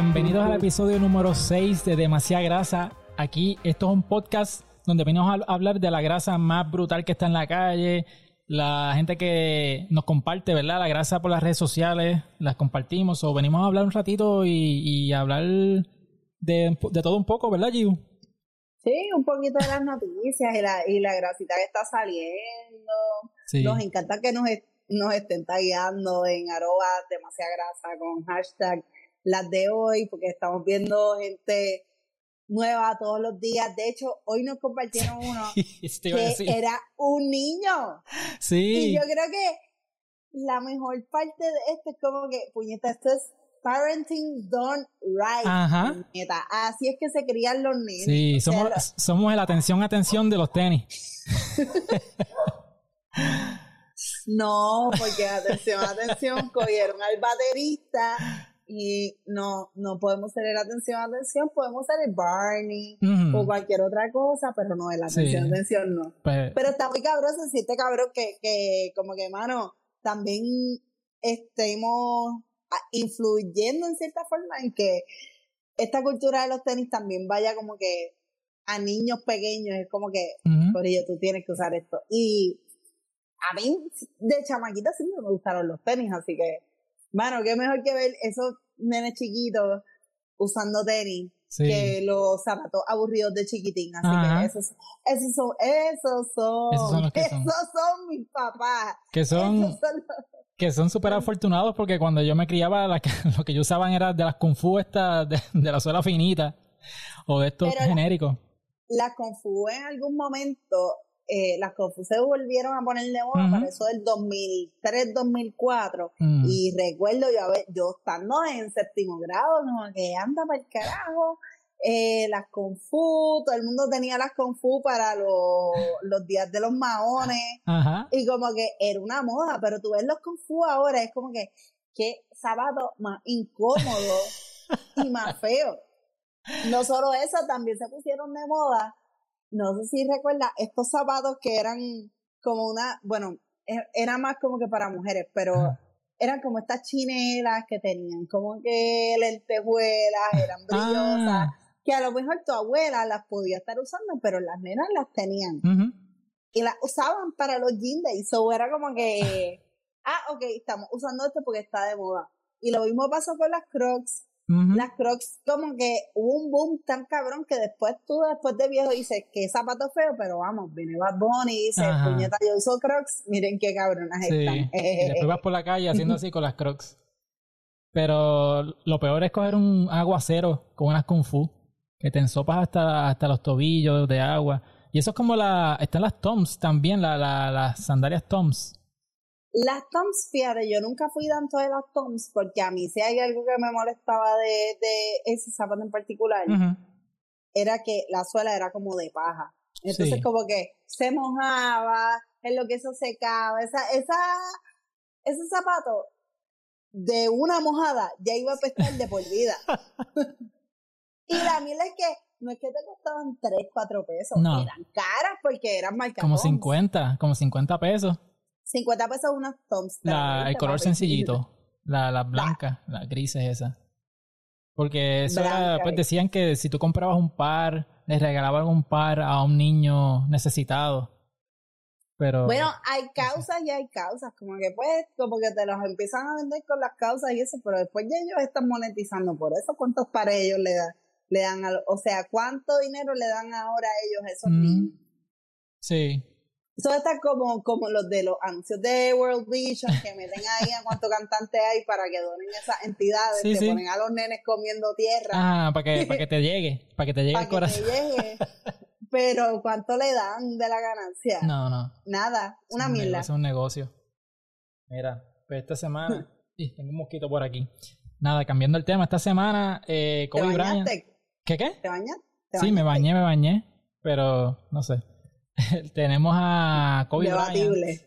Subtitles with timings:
[0.00, 2.92] bienvenidos al episodio número 6 de Demasiada Grasa.
[3.16, 7.10] Aquí, esto es un podcast donde venimos a hablar de la grasa más brutal que
[7.10, 8.06] está en la calle,
[8.46, 10.78] la gente que nos comparte, ¿verdad?
[10.78, 15.12] La grasa por las redes sociales, las compartimos, o venimos a hablar un ratito y,
[15.12, 15.42] hablar
[16.38, 17.98] de, todo un poco, ¿verdad, Giu?
[18.84, 22.94] Sí, un poquito de las noticias y la, y la grasita que está saliendo.
[23.64, 24.44] Nos encanta que nos,
[24.90, 28.84] nos estén tagueando en arroba demasiada grasa con hashtag
[29.28, 31.86] las de hoy, porque estamos viendo gente
[32.48, 33.74] nueva todos los días.
[33.76, 38.02] De hecho, hoy nos compartieron uno que era un niño.
[38.40, 38.88] Sí.
[38.88, 39.58] Y yo creo que
[40.32, 43.32] la mejor parte de esto es como que, puñeta, esto es
[43.62, 45.44] parenting done right.
[45.46, 45.94] Ajá.
[46.10, 46.46] Puñeta.
[46.50, 48.06] Así es que se crían los niños.
[48.06, 50.84] Sí, somos, somos el atención, atención de los tenis.
[54.26, 61.86] no, porque atención, atención, cogieron al baterista y no, no podemos el atención, atención, podemos
[61.86, 62.98] ser el Barney
[63.34, 66.12] o cualquier otra cosa, pero no el atención, atención no.
[66.22, 70.44] Pues pero está muy cabrón, se cabrón que, que como que, mano, también
[71.22, 72.42] estemos
[72.92, 75.04] influyendo en cierta forma en que
[75.78, 78.14] esta cultura de los tenis también vaya como que
[78.66, 80.34] a niños pequeños, es como que,
[80.74, 82.02] por ello tú tienes que usar esto.
[82.10, 82.60] Y
[83.50, 86.67] a mí, de chamaquita sí me gustaron los tenis, así que
[87.12, 89.82] bueno, qué mejor que ver esos nenes chiquitos
[90.36, 93.94] usando tenis que los zapatos aburridos de chiquitín.
[93.96, 94.72] Así que esos,
[95.04, 98.96] esos son, esos son, esos son, esos son, mis papás.
[99.10, 99.78] Que son,
[100.56, 102.86] que son súper afortunados porque cuando yo me criaba,
[103.38, 105.40] lo que yo usaban era de las Kung Fu estas, de,
[105.72, 106.56] la suela finita
[107.26, 108.36] o de estos genéricos.
[108.88, 110.96] Las Kung Fu en algún momento
[111.30, 116.12] eh, las Confu se volvieron a poner de moda para eso del 2003, 2004.
[116.18, 116.44] Mm.
[116.48, 121.38] Y recuerdo yo, yo estando en séptimo grado, como que anda para el carajo.
[121.84, 127.60] Eh, las Confu, todo el mundo tenía las Confu para los, días de los maones.
[128.10, 131.52] Y como que era una moda, pero tú ves los Confu ahora, es como que,
[131.94, 134.16] qué zapato más incómodo
[134.96, 135.78] y más feo.
[136.70, 138.96] No solo eso, también se pusieron de moda
[139.50, 141.78] no sé si recuerda, estos zapatos que eran
[142.42, 143.36] como una, bueno,
[143.66, 145.54] e, era más como que para mujeres, pero
[146.18, 151.58] eran como estas chinelas que tenían como que lentejuelas, eran brillosas, ah.
[151.84, 155.60] que a lo mejor tu abuela las podía estar usando, pero las nenas las tenían.
[156.52, 159.62] Y las usaban para los jeans y so era como que,
[160.04, 162.28] ah, ok, estamos usando esto porque está de moda.
[162.60, 167.04] Y lo mismo pasó con las crocs, las crocs como que hubo un boom tan
[167.04, 171.18] cabrón que después tú, después de viejo, dices, que zapato feo, pero vamos, viene Bad
[171.18, 174.56] Bunny y dice, puñeta, yo uso crocs, miren qué cabronas están.
[174.72, 176.98] y después vas por la calle haciendo así con las crocs.
[177.92, 181.50] Pero lo peor es coger un aguacero con unas kung fu,
[181.98, 184.62] que te ensopas hasta, hasta los tobillos de agua.
[184.92, 188.77] Y eso es como la, están las Toms también, la, la, las sandalias Toms.
[189.52, 193.18] Las Toms, fíjate, yo nunca fui tanto de las Toms porque a mí si hay
[193.18, 196.44] algo que me molestaba de, de ese zapato en particular,
[197.54, 199.54] era que la suela era como de paja.
[199.82, 204.14] Entonces como que se mojaba, en lo que eso secaba, esa, esa,
[205.24, 206.06] ese zapato
[206.92, 209.54] de una mojada ya iba a pestar de por vida.
[211.26, 212.04] y la mil es que
[212.40, 216.22] no es que te costaban 3, 4 pesos, eran caras porque eran marcadas.
[216.22, 218.18] Como 50, como 50 pesos.
[218.68, 220.00] 50 pesos unas Toms.
[220.04, 221.54] el color sencillito.
[221.84, 223.78] La, la blanca, la gris es esa.
[224.74, 229.20] Porque eso era, pues decían que si tú comprabas un par, le regalaban un par
[229.20, 231.10] a un niño necesitado.
[232.18, 232.44] Pero.
[232.44, 234.32] Bueno, hay causas y hay causas.
[234.38, 237.56] Como que pues, como que te los empiezan a vender con las causas y eso,
[237.64, 239.74] pero después ya ellos están monetizando por eso.
[239.74, 240.94] ¿Cuántos pares ellos le dan?
[241.30, 244.62] Le dan o sea, ¿cuánto dinero le dan ahora a ellos a esos mm.
[244.62, 244.94] niños?
[245.80, 246.22] Sí.
[246.78, 250.84] Eso está como, como los de los anuncios de World Vision que meten ahí a
[250.84, 255.32] cuánto cantante hay para que donen esas entidades, te ponen a los nenes comiendo tierra.
[255.32, 257.84] Ah, para que, para que te llegue, para que te llegue el corazón.
[257.84, 258.38] Que te llegue.
[259.10, 261.40] Pero ¿cuánto le dan de la ganancia?
[261.42, 261.92] No, no.
[262.04, 263.20] Nada, una mierda.
[263.20, 263.90] Es un negocio.
[264.88, 267.68] Mira, pues esta semana, y tengo un mosquito por aquí.
[268.20, 270.88] Nada, cambiando el tema, esta semana, eh, Kobe Bryant.
[271.44, 271.78] ¿Qué qué?
[271.82, 272.24] ¿Te bañaste?
[272.60, 273.64] sí, me bañé, me bañé,
[274.02, 275.02] pero no sé.
[275.94, 278.00] Tenemos a Kobe Debatible.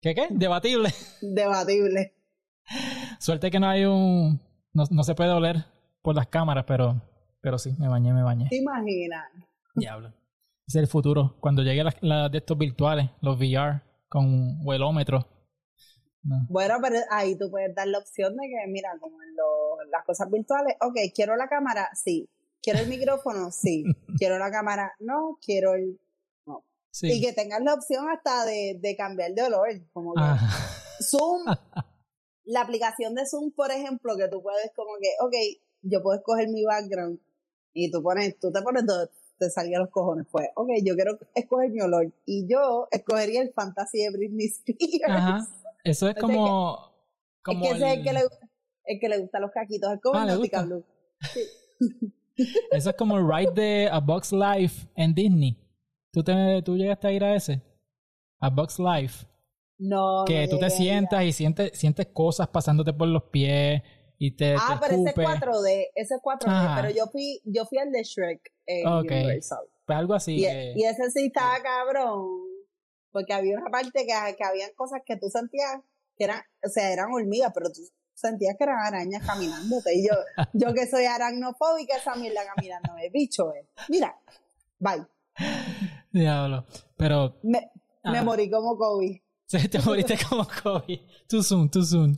[0.00, 0.28] ¿Qué qué?
[0.30, 0.90] Debatible.
[1.20, 2.14] Debatible.
[3.18, 4.40] Suerte que no hay un...
[4.72, 5.64] No, se puede oler
[6.02, 7.02] por las cámaras, pero,
[7.40, 8.48] pero sí, me bañé, me bañé.
[8.48, 9.24] ¿Te imaginas?
[9.74, 10.08] Diablo.
[10.66, 11.36] Ese es el futuro.
[11.40, 15.26] Cuando llegue la, de estos virtuales, los VR, con vuelómetro.
[16.22, 20.30] Bueno, pero ahí tú puedes dar la opción de que, mira, como en las cosas
[20.30, 22.30] virtuales, ok, quiero la cámara, sí.
[22.62, 23.84] Quiero el micrófono, sí.
[24.18, 25.38] Quiero la cámara, no.
[25.44, 25.98] Quiero el,
[27.02, 30.22] Y que tengas la opción hasta de, de cambiar de olor, como que
[31.02, 31.44] Zoom,
[32.44, 35.34] la aplicación de Zoom, por ejemplo, que tú puedes como que, ok,
[35.82, 37.20] yo puedo escoger mi background
[37.72, 39.08] y tú pones, tú te pones todo,
[39.38, 40.26] te salían los cojones.
[40.30, 42.12] Pues, ok, yo quiero escoger mi olor.
[42.26, 45.02] Y yo escogería el fantasy de Britney Spears.
[45.08, 45.40] Ajá.
[45.84, 46.92] Eso es como.
[47.42, 48.20] como es que ese es el que le,
[48.84, 49.92] el que le gusta los caquitos.
[49.94, 50.84] Es como ah, el Blue.
[52.70, 55.58] Eso es como el ride de A Box Life en Disney.
[56.12, 57.62] ¿Tú, te, ¿Tú llegaste a ir a ese?
[58.40, 59.26] A Box Life.
[59.78, 60.24] No.
[60.26, 63.82] Que tú te sientas y sientes, sientes cosas pasándote por los pies
[64.18, 64.54] y te.
[64.58, 65.86] Ah, pero ese es 4D.
[65.94, 66.76] Ese es 4D.
[66.76, 69.64] Pero yo fui, yo fui al de Shrek en Universal.
[69.86, 70.36] Pues algo así.
[70.36, 72.26] Y, y ese sí estaba cabrón.
[73.10, 75.80] Porque había una parte que, que habían cosas que tú sentías
[76.16, 77.80] que eran, o sea, eran hormigas, pero tú
[78.14, 79.94] sentías que eran arañas caminándote.
[79.94, 80.14] Y yo,
[80.52, 83.08] yo que soy aracnofóbica, esa mierda caminándome.
[83.08, 83.66] Bicho, eh.
[83.88, 84.14] Mira,
[84.78, 85.06] bye.
[86.12, 86.64] Diablo.
[86.96, 87.38] Pero.
[87.42, 87.70] Me,
[88.04, 89.22] me morí como Kobe.
[89.46, 91.02] Sí, te moriste como Kobe.
[91.28, 92.16] Too soon, too soon.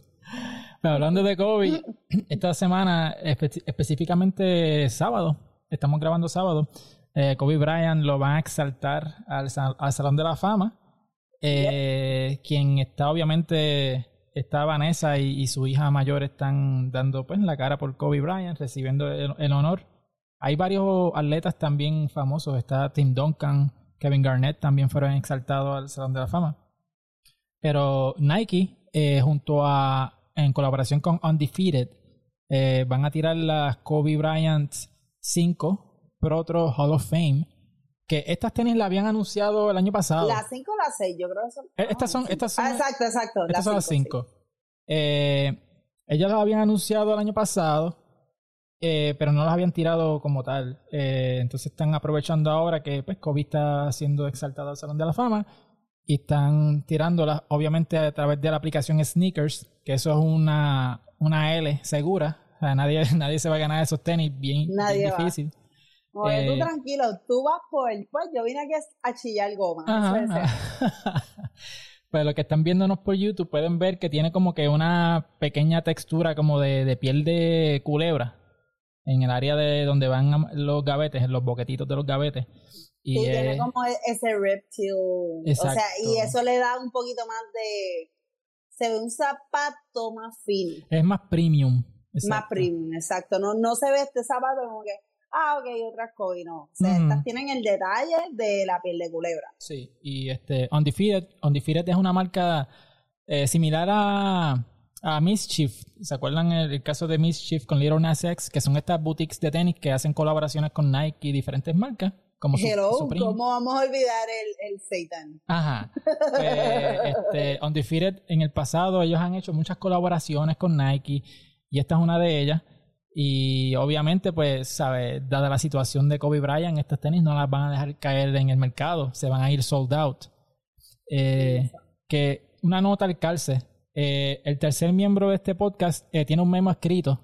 [0.80, 1.82] Pero hablando de Kobe,
[2.28, 5.36] esta semana, específicamente sábado,
[5.70, 6.68] estamos grabando sábado,
[7.14, 9.48] eh, Kobe Bryant lo van a exaltar al,
[9.78, 10.78] al Salón de la Fama.
[11.40, 17.78] Eh, quien está obviamente está Vanessa y, su hija mayor están dando pues la cara
[17.78, 19.86] por Kobe Bryant, recibiendo el, honor.
[20.38, 23.72] Hay varios atletas también famosos, está Tim Duncan,
[24.02, 26.58] Kevin Garnett también fueron exaltados al Salón de la Fama.
[27.60, 31.88] Pero Nike, eh, junto a, en colaboración con Undefeated,
[32.48, 34.74] eh, van a tirar las Kobe Bryant
[35.20, 37.46] 5 Pro otro Hall of Fame.
[38.08, 40.26] Que estas tenis la habían anunciado el año pasado.
[40.26, 41.66] Las 5 o las 6, yo creo que son.
[41.76, 42.64] Eh, estas son, estas son.
[42.64, 43.40] Ah, exacto, exacto.
[43.46, 44.26] Estas son las 5.
[44.88, 45.62] Eh,
[46.08, 48.01] ellas las habían anunciado el año pasado,
[48.84, 50.80] eh, pero no las habían tirado como tal.
[50.90, 55.12] Eh, entonces están aprovechando ahora que pues, Kobe está siendo exaltado al Salón de la
[55.12, 55.46] Fama
[56.04, 61.56] y están tirándolas, obviamente, a través de la aplicación Sneakers, que eso es una, una
[61.56, 62.38] L segura.
[62.56, 65.52] O sea, nadie, nadie se va a ganar esos tenis bien, difícil.
[66.14, 68.08] Oye, tú tranquilo, tú vas por el...
[68.10, 69.84] Pues yo vine aquí a chillar goma.
[72.10, 75.80] Pues lo que están viéndonos por YouTube pueden ver que tiene como que una pequeña
[75.80, 78.41] textura como de, de piel de culebra
[79.04, 82.46] en el área de donde van los gavetes, en los boquetitos de los gavetes.
[83.02, 84.92] Y tiene como e-, ese reptil.
[84.94, 88.12] O sea, y eso le da un poquito más de.
[88.70, 90.86] Se ve un zapato más fino.
[90.90, 91.84] Es más premium.
[92.28, 93.38] Más premium, exacto.
[93.38, 94.92] No, no se ve este zapato como que
[95.32, 96.64] ah, ok, otras Kobe, no.
[96.64, 99.48] O sea, estas tienen el detalle de la piel de culebra.
[99.58, 102.68] Sí, y este, Undefeated, Undefeated es una marca
[103.26, 104.66] eh, similar a,
[105.02, 105.82] a Mischief.
[106.00, 108.48] ¿Se acuerdan el, caso de Mischief con Little Nas X?
[108.48, 112.12] Que son estas boutiques de tenis que hacen colaboraciones con Nike y diferentes marcas.
[112.38, 115.40] Como Hello, ¿cómo vamos a olvidar el, el Satan?
[115.46, 115.92] Ajá.
[115.94, 121.22] Pues, este, Undefeated, en el pasado ellos han hecho muchas colaboraciones con Nike
[121.70, 122.62] y esta es una de ellas.
[123.14, 125.22] Y obviamente, pues, ¿sabes?
[125.28, 128.50] Dada la situación de Kobe Bryant, estas tenis no las van a dejar caer en
[128.50, 130.24] el mercado, se van a ir sold out.
[131.08, 131.70] Eh,
[132.08, 133.62] que una nota al calce.
[133.94, 137.20] Eh, el tercer miembro de este podcast eh, tiene un memo escrito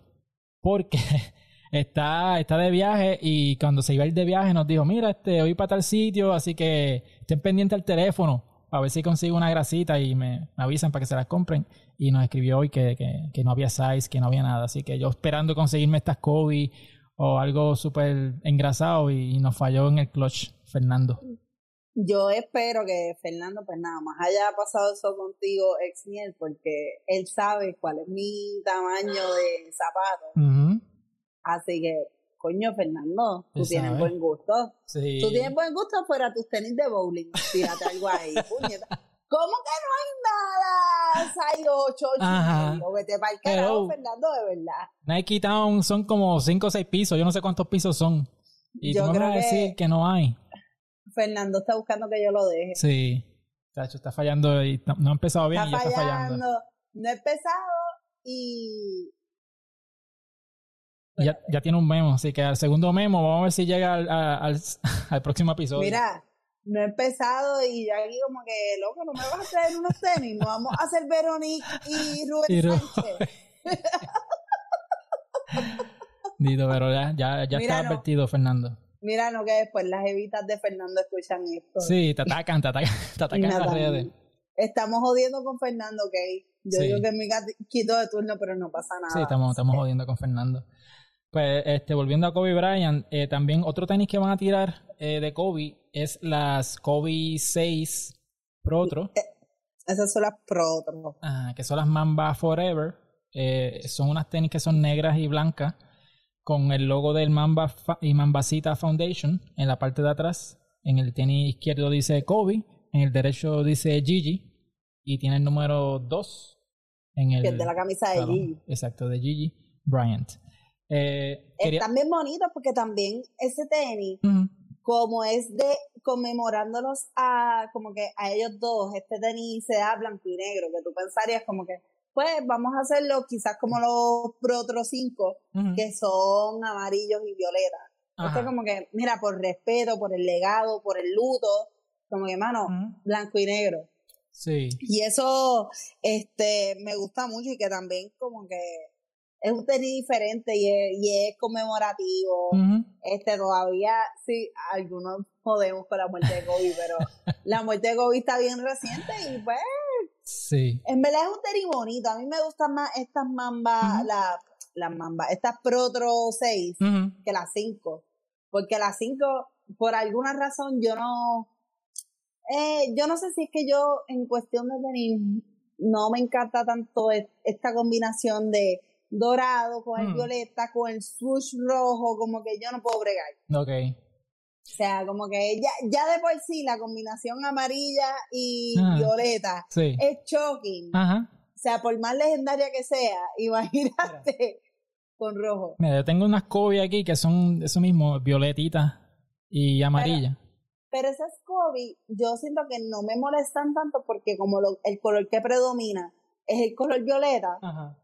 [0.61, 0.99] porque
[1.73, 5.11] está, está de viaje y cuando se iba a ir de viaje nos dijo, mira,
[5.11, 9.37] este, voy para tal sitio, así que estén pendientes al teléfono a ver si consigo
[9.37, 11.67] una grasita y me, avisan para que se las compren.
[11.97, 12.97] Y nos escribió hoy que,
[13.33, 14.65] que, no había size, que no había nada.
[14.65, 16.71] Así que yo esperando conseguirme estas Kobe
[17.17, 21.21] o algo súper engrasado y, nos falló en el clutch, Fernando.
[22.01, 27.27] Yo espero que Fernando, pues nada más haya pasado eso contigo, ex miel, porque él
[27.27, 30.81] sabe cuál es mi tamaño de zapato.
[31.43, 31.97] Así que
[32.37, 34.75] coño, Fernando, tú tienes buen gusto.
[34.87, 35.19] Sí.
[35.21, 37.33] Tú tienes buen gusto fuera tus tenis de bowling.
[37.53, 38.87] Tírate algo ahí, puñeta.
[39.29, 41.35] ¿Cómo que no hay nada?
[41.51, 42.07] Hay 8,
[42.79, 44.89] 8 o vete para el carajo, Fernando, de verdad.
[45.05, 48.29] Nike Town son como 5 o 6 pisos, yo no sé cuántos pisos son.
[48.75, 50.37] Y yo tú me vas a decir que no hay.
[51.15, 52.75] Fernando está buscando que yo lo deje.
[52.75, 53.25] Sí.
[53.73, 56.47] Tacho, está fallando y no ha empezado bien y ya está fallando.
[56.95, 57.71] No he empezado
[58.25, 59.11] y
[61.19, 63.95] ya, ya tiene un memo, así que al segundo memo vamos a ver si llega
[63.95, 64.09] al,
[65.11, 65.83] al, próximo episodio.
[65.83, 66.25] Mira,
[66.65, 70.01] no he empezado y ya aquí como que, loco, no me vas a traer unos
[70.01, 73.29] tenis, no vamos a hacer Veronique y Rubén Sánchez.
[76.39, 78.77] Dito, pero ya, ya, ya está advertido, Fernando.
[79.01, 81.81] Mira, no que después las evitas de Fernando escuchan esto.
[81.81, 84.07] Sí, te atacan, te atacan, te atacan las redes.
[84.57, 86.45] estamos jodiendo con Fernando, ok.
[86.65, 87.29] Yo digo que es mi
[87.69, 89.13] quito de turno, pero no pasa nada.
[89.13, 90.65] Sí, estamos, estamos jodiendo con Fernando.
[91.31, 95.21] Pues este, volviendo a Kobe Bryant, eh, también otro tenis que van a tirar eh,
[95.21, 98.15] de Kobe es las Kobe 6
[98.63, 99.11] Pro Otro.
[99.15, 99.21] Eh,
[99.87, 101.17] esas son las Pro Otro.
[101.23, 102.95] Ah, que son las Mamba Forever.
[103.87, 105.75] son unas tenis que son negras y blancas
[106.49, 110.59] con el logo del Mamba y Mambasita Foundation en la parte de atrás.
[110.83, 112.65] En el tenis izquierdo dice Kobe,
[112.95, 114.51] en el derecho dice Gigi
[115.05, 116.59] y tiene el número 2
[117.17, 117.43] en el...
[117.43, 118.63] Que es de la camisa de Gigi.
[118.67, 119.53] Exacto, de Gigi
[119.85, 120.27] Bryant.
[120.89, 124.19] Eh, Están bien bonitos porque también ese tenis,
[124.81, 125.71] como es de
[126.03, 130.83] conmemorándolos a como que a ellos dos, este tenis se da blanco y negro, que
[130.83, 131.75] tú pensarías como que,
[132.19, 135.37] pues vamos a hacerlo quizás como los Pro Otro 5,
[135.77, 137.81] que son amarillos y violetas.
[138.27, 141.47] Esto como que, mira, por respeto, por el legado, por el luto,
[142.09, 142.67] como que, mano,
[143.05, 143.89] blanco y negro.
[144.33, 144.69] Sí.
[144.81, 145.71] Y eso,
[146.03, 148.59] este, me gusta mucho y que también como que
[149.41, 152.51] es un tenis diferente y es, y es conmemorativo.
[153.05, 153.95] Este, todavía,
[154.27, 156.97] sí, algunos podemos con la muerte de Kobe, pero
[157.45, 159.59] la muerte de Kobe está bien reciente y pues.
[160.29, 160.83] Sí.
[160.85, 162.11] En verdad es un tenis bonito.
[162.11, 164.05] A mí me gustan más estas mambas,
[164.75, 166.77] las mambas, estas Protro 6
[167.25, 168.05] que las 5.
[168.51, 169.27] Porque las 5,
[169.79, 171.49] por alguna razón, yo no.
[172.51, 175.21] Eh, yo no sé si es que yo, en cuestión de tenis,
[175.79, 180.15] no me encanta tanto esta combinación de dorado, con el mm.
[180.15, 183.27] violeta, con el swoosh rojo, como que yo no puedo bregar.
[183.55, 183.97] Ok.
[184.73, 189.67] O sea, como que ya, ya de por sí la combinación amarilla y ah, violeta
[189.75, 190.91] es shocking.
[190.95, 191.31] Ajá.
[191.33, 194.61] O sea, por más legendaria que sea, imagínate
[195.17, 195.75] con rojo.
[195.79, 199.01] Mira, yo tengo unas Kobe aquí que son eso mismo, violetita
[199.49, 200.39] y amarilla.
[200.91, 205.41] Pero, esas Kobe, yo siento que no me molestan tanto porque como el color que
[205.41, 206.15] predomina
[206.47, 207.59] es el color violeta.
[207.61, 207.97] Ajá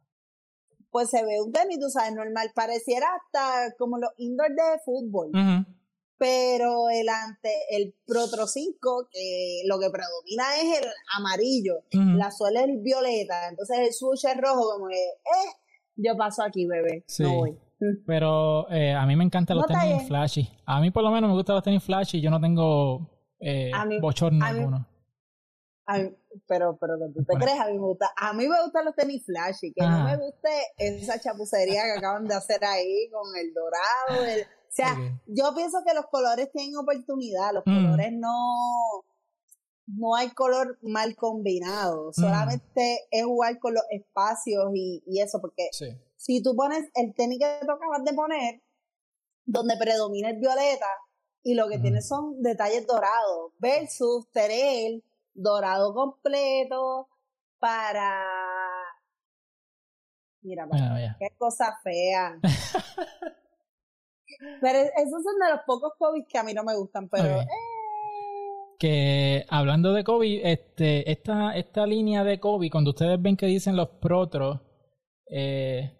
[0.95, 2.53] pues se ve un tenis, tú sabes, normal.
[2.55, 5.33] Pareciera hasta como los indoors de fútbol.
[6.25, 10.89] Pero el ante, el Protro 5, que lo que predomina es el
[11.19, 15.53] amarillo, la suela es el violeta, entonces el swoosh es rojo, como que, eh,
[15.97, 17.59] yo paso aquí, bebé, no voy.
[18.07, 20.49] Pero eh, a mí me encantan los tenis flashy.
[20.65, 23.07] A mí por lo menos me gustan los tenis flashy, yo no tengo
[23.39, 24.89] eh, bochorno alguno.
[26.49, 29.27] Pero, pero tú te crees, a mí me gusta, a mí me gustan los tenis
[29.27, 34.25] flashy, que no me guste esa chapucería que acaban de hacer ahí con el dorado,
[34.75, 37.85] o sea, yo pienso que los colores tienen oportunidad, los mm.
[37.85, 39.05] colores no,
[39.87, 42.13] no hay color mal combinado, mm.
[42.13, 45.69] solamente es jugar con los espacios y, y eso, porque
[46.17, 48.63] si tú pones el tenis que tú acabas de poner,
[49.45, 50.89] donde predomina el violeta,
[51.45, 55.03] y lo que tiene son detalles dorados, versus tener
[55.35, 57.09] dorado completo
[57.61, 58.27] para...
[60.43, 60.67] Mira,
[61.21, 62.41] qué cosa fea.
[64.61, 67.41] pero esos son de los pocos COVID que a mí no me gustan, pero...
[67.41, 67.47] Eh.
[68.79, 73.77] Que hablando de COVID, este, esta, esta línea de COVID, cuando ustedes ven que dicen
[73.77, 74.61] los Protros,
[75.31, 75.97] eh,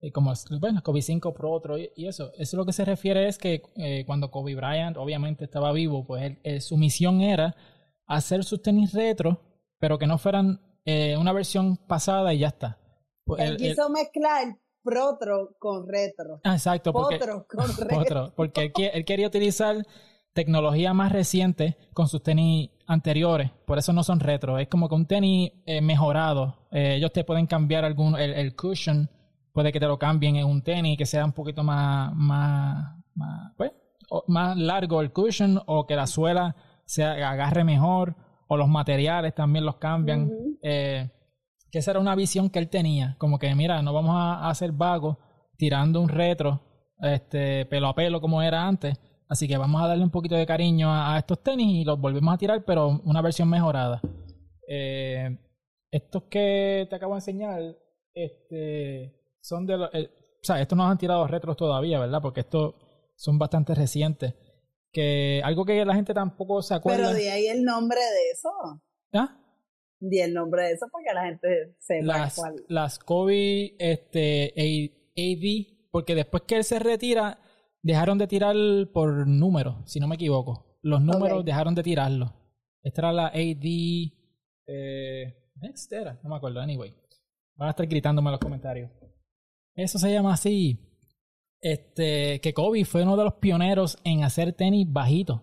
[0.00, 3.38] eh, como bueno, COVID 5 Protro y, y, eso, eso lo que se refiere es
[3.38, 7.56] que eh, cuando Kobe Bryant obviamente estaba vivo, pues su misión era
[8.06, 9.40] hacer sus tenis retro,
[9.78, 10.60] pero que no fueran
[11.18, 12.78] una versión pasada y ya está.
[13.24, 16.40] Pues él quiso mezclar protro con retro.
[16.44, 16.92] Exacto.
[16.92, 18.32] Porque, con retro.
[18.34, 19.76] porque él, quería utilizar
[20.32, 23.50] tecnología más reciente con sus tenis anteriores.
[23.66, 24.58] Por eso no son retro.
[24.58, 26.68] Es como que un tenis eh, mejorado.
[26.70, 29.10] Eh, ellos te pueden cambiar algún, el, cushion.
[29.52, 33.52] Puede que te lo cambien en un tenis que sea un poquito más, más, más,
[33.56, 33.72] pues,
[34.28, 38.14] más largo el cushion o que la suela se agarre mejor
[38.48, 40.30] o los materiales también los cambian.
[40.62, 41.10] Eh,
[41.76, 44.72] que esa era una visión que él tenía, como que mira, no vamos a, hacer
[44.72, 45.18] vagos
[45.58, 46.62] tirando un retro
[47.02, 50.46] este pelo a pelo como era antes, así que vamos a darle un poquito de
[50.46, 54.00] cariño a, estos tenis y los volvemos a tirar, pero una versión mejorada.
[54.66, 55.38] Eh,
[55.90, 57.60] estos que te acabo de enseñar,
[58.14, 60.08] este, son de los, eh,
[60.40, 62.22] o sea, estos no han tirado retros todavía, ¿verdad?
[62.22, 62.74] Porque estos
[63.16, 64.32] son bastante recientes
[64.94, 67.08] que algo que la gente tampoco se acuerda.
[67.08, 68.48] Pero de ahí el nombre de eso.
[69.12, 69.42] ¿Ah?
[69.98, 72.64] Di el nombre de eso porque la gente se las, cuál.
[72.68, 74.52] Las COVID este,
[75.16, 77.38] AD, porque después que él se retira,
[77.82, 78.56] dejaron de tirar
[78.92, 80.78] por números, si no me equivoco.
[80.82, 82.34] Los números dejaron de tirarlo.
[82.82, 83.64] Esta era la AD.
[84.68, 86.94] Eh, next era, no me acuerdo, anyway.
[87.54, 88.90] Van a estar gritándome en los comentarios.
[89.74, 90.86] Eso se llama así
[91.60, 95.40] este, que Kobe fue uno de los pioneros en hacer tenis bajitos.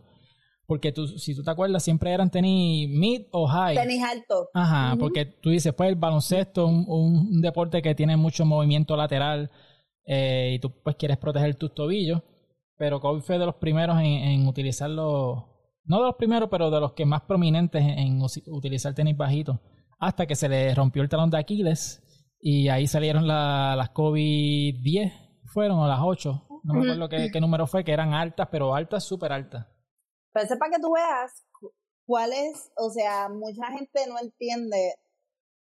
[0.74, 3.76] Porque tú, si tú te acuerdas, siempre eran tenis mid o high.
[3.76, 4.50] Tenis alto.
[4.56, 9.52] Ajá, porque tú dices, pues el baloncesto, un, un, deporte que tiene mucho movimiento lateral
[10.08, 12.24] eh, y tú pues quieres proteger tus tobillos,
[12.76, 15.48] pero Kobe fue de los primeros en, en utilizarlo,
[15.86, 19.60] no de los primeros, pero de los que más prominentes en, utilizar tenis bajitos,
[20.00, 22.02] hasta que se le rompió el talón de Aquiles
[22.42, 25.14] y ahí salieron las Kobe 10,
[25.54, 28.74] fueron o las 8, no me acuerdo qué, qué número fue, que eran altas, pero
[28.74, 29.68] altas, súper altas.
[30.34, 31.46] Pero para que tú veas
[32.06, 34.96] cuál es, o sea, mucha gente no entiende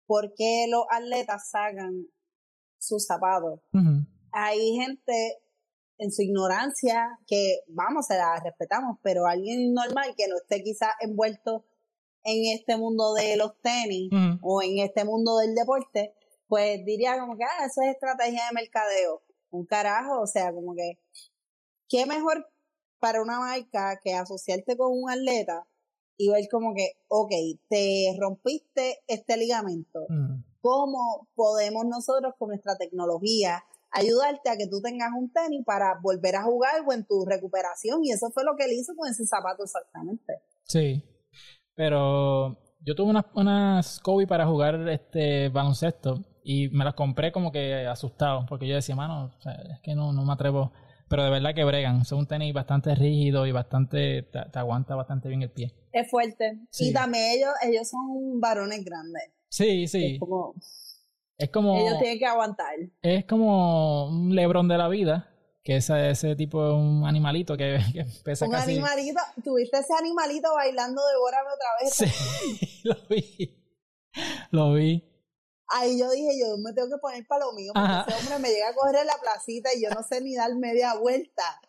[0.06, 2.06] por qué los atletas sacan
[2.78, 3.60] sus zapatos.
[4.32, 5.38] Hay gente
[5.98, 10.90] en su ignorancia que, vamos, se la respetamos, pero alguien normal que no esté quizás
[11.00, 11.64] envuelto
[12.24, 14.10] en este mundo de los tenis
[14.42, 16.14] o en este mundo del deporte,
[16.48, 19.22] pues diría como que, ah, eso es estrategia de mercadeo.
[19.50, 20.98] Un carajo, o sea, como que,
[21.88, 22.46] ¿qué mejor
[22.98, 25.66] para una marca que asociarte con un atleta
[26.16, 27.32] y ver como que, ok,
[27.68, 30.00] te rompiste este ligamento.
[30.08, 30.42] Mm.
[30.60, 33.62] ¿Cómo podemos nosotros con nuestra tecnología
[33.92, 38.04] ayudarte a que tú tengas un tenis para volver a jugar o en tu recuperación?
[38.04, 40.40] Y eso fue lo que él hizo con ese zapato exactamente.
[40.64, 41.02] Sí,
[41.74, 47.52] pero yo tuve unas, unas Kobe para jugar este baloncesto y me las compré como
[47.52, 50.72] que asustado porque yo decía, mano, es que no, no me atrevo
[51.08, 52.04] pero de verdad que bregan.
[52.04, 55.72] Son un tenis bastante rígido y bastante, te, aguanta bastante bien el pie.
[55.92, 56.58] Es fuerte.
[56.78, 59.22] Y también ellos, ellos son varones grandes.
[59.48, 60.14] Sí, sí.
[60.14, 60.54] Es como,
[61.38, 61.76] es como...
[61.78, 62.74] Ellos tienen que aguantar.
[63.02, 65.32] Es como un lebrón de la vida.
[65.62, 70.54] Que ese, ese tipo de un animalito que, que pesa un animalito, tuviste ese animalito
[70.54, 71.94] bailando de Bórame otra vez.
[71.94, 73.62] Sí, lo vi.
[74.52, 75.15] Lo vi.
[75.68, 78.50] Ahí yo dije, yo me tengo que poner para lo mío, porque ese hombre me
[78.50, 81.60] llega a coger en la placita y yo no sé ni dar media vuelta.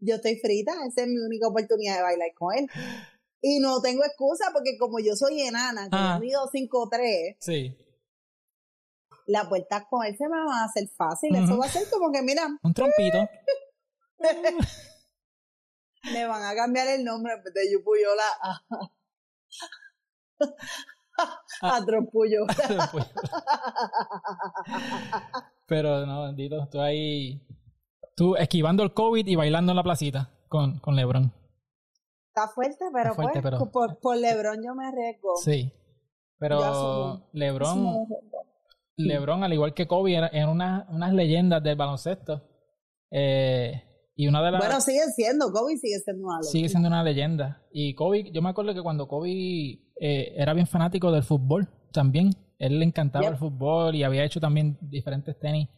[0.00, 2.70] Yo estoy frita, esa es mi única oportunidad de bailar con él.
[3.40, 7.76] Y no tengo excusa porque como yo soy enana, que he mido 5'3", sí.
[9.26, 11.34] las vueltas con él se me van a hacer fácil.
[11.34, 12.46] Eso va a ser como que, mira...
[12.62, 13.28] Un trompito.
[16.12, 18.62] me van a cambiar el nombre de Yupuyola a
[21.86, 22.46] trompullo.
[25.66, 27.46] Pero no, bendito, tú ahí.
[28.16, 31.34] Tú esquivando el COVID y bailando en la placita con, con Lebron.
[32.28, 33.28] Está fuerte, pero, pues,
[33.72, 35.36] Por, por, Lebron yo me arriesgo.
[35.36, 35.70] Sí.
[36.38, 38.06] Pero Lebron.
[38.96, 42.42] Lebron, al igual que Kobe, eran una, unas leyendas del baloncesto.
[43.10, 43.84] Eh,
[44.16, 44.60] y una de las...
[44.60, 46.50] Bueno, sigue siendo, Kobe sigue siendo una leyenda.
[46.50, 47.62] Sigue siendo una leyenda.
[47.70, 52.30] Y Kobe, yo me acuerdo que cuando Kobe eh, era bien fanático del fútbol también.
[52.58, 55.68] Él le encantaba el fútbol y había hecho también diferentes tenis.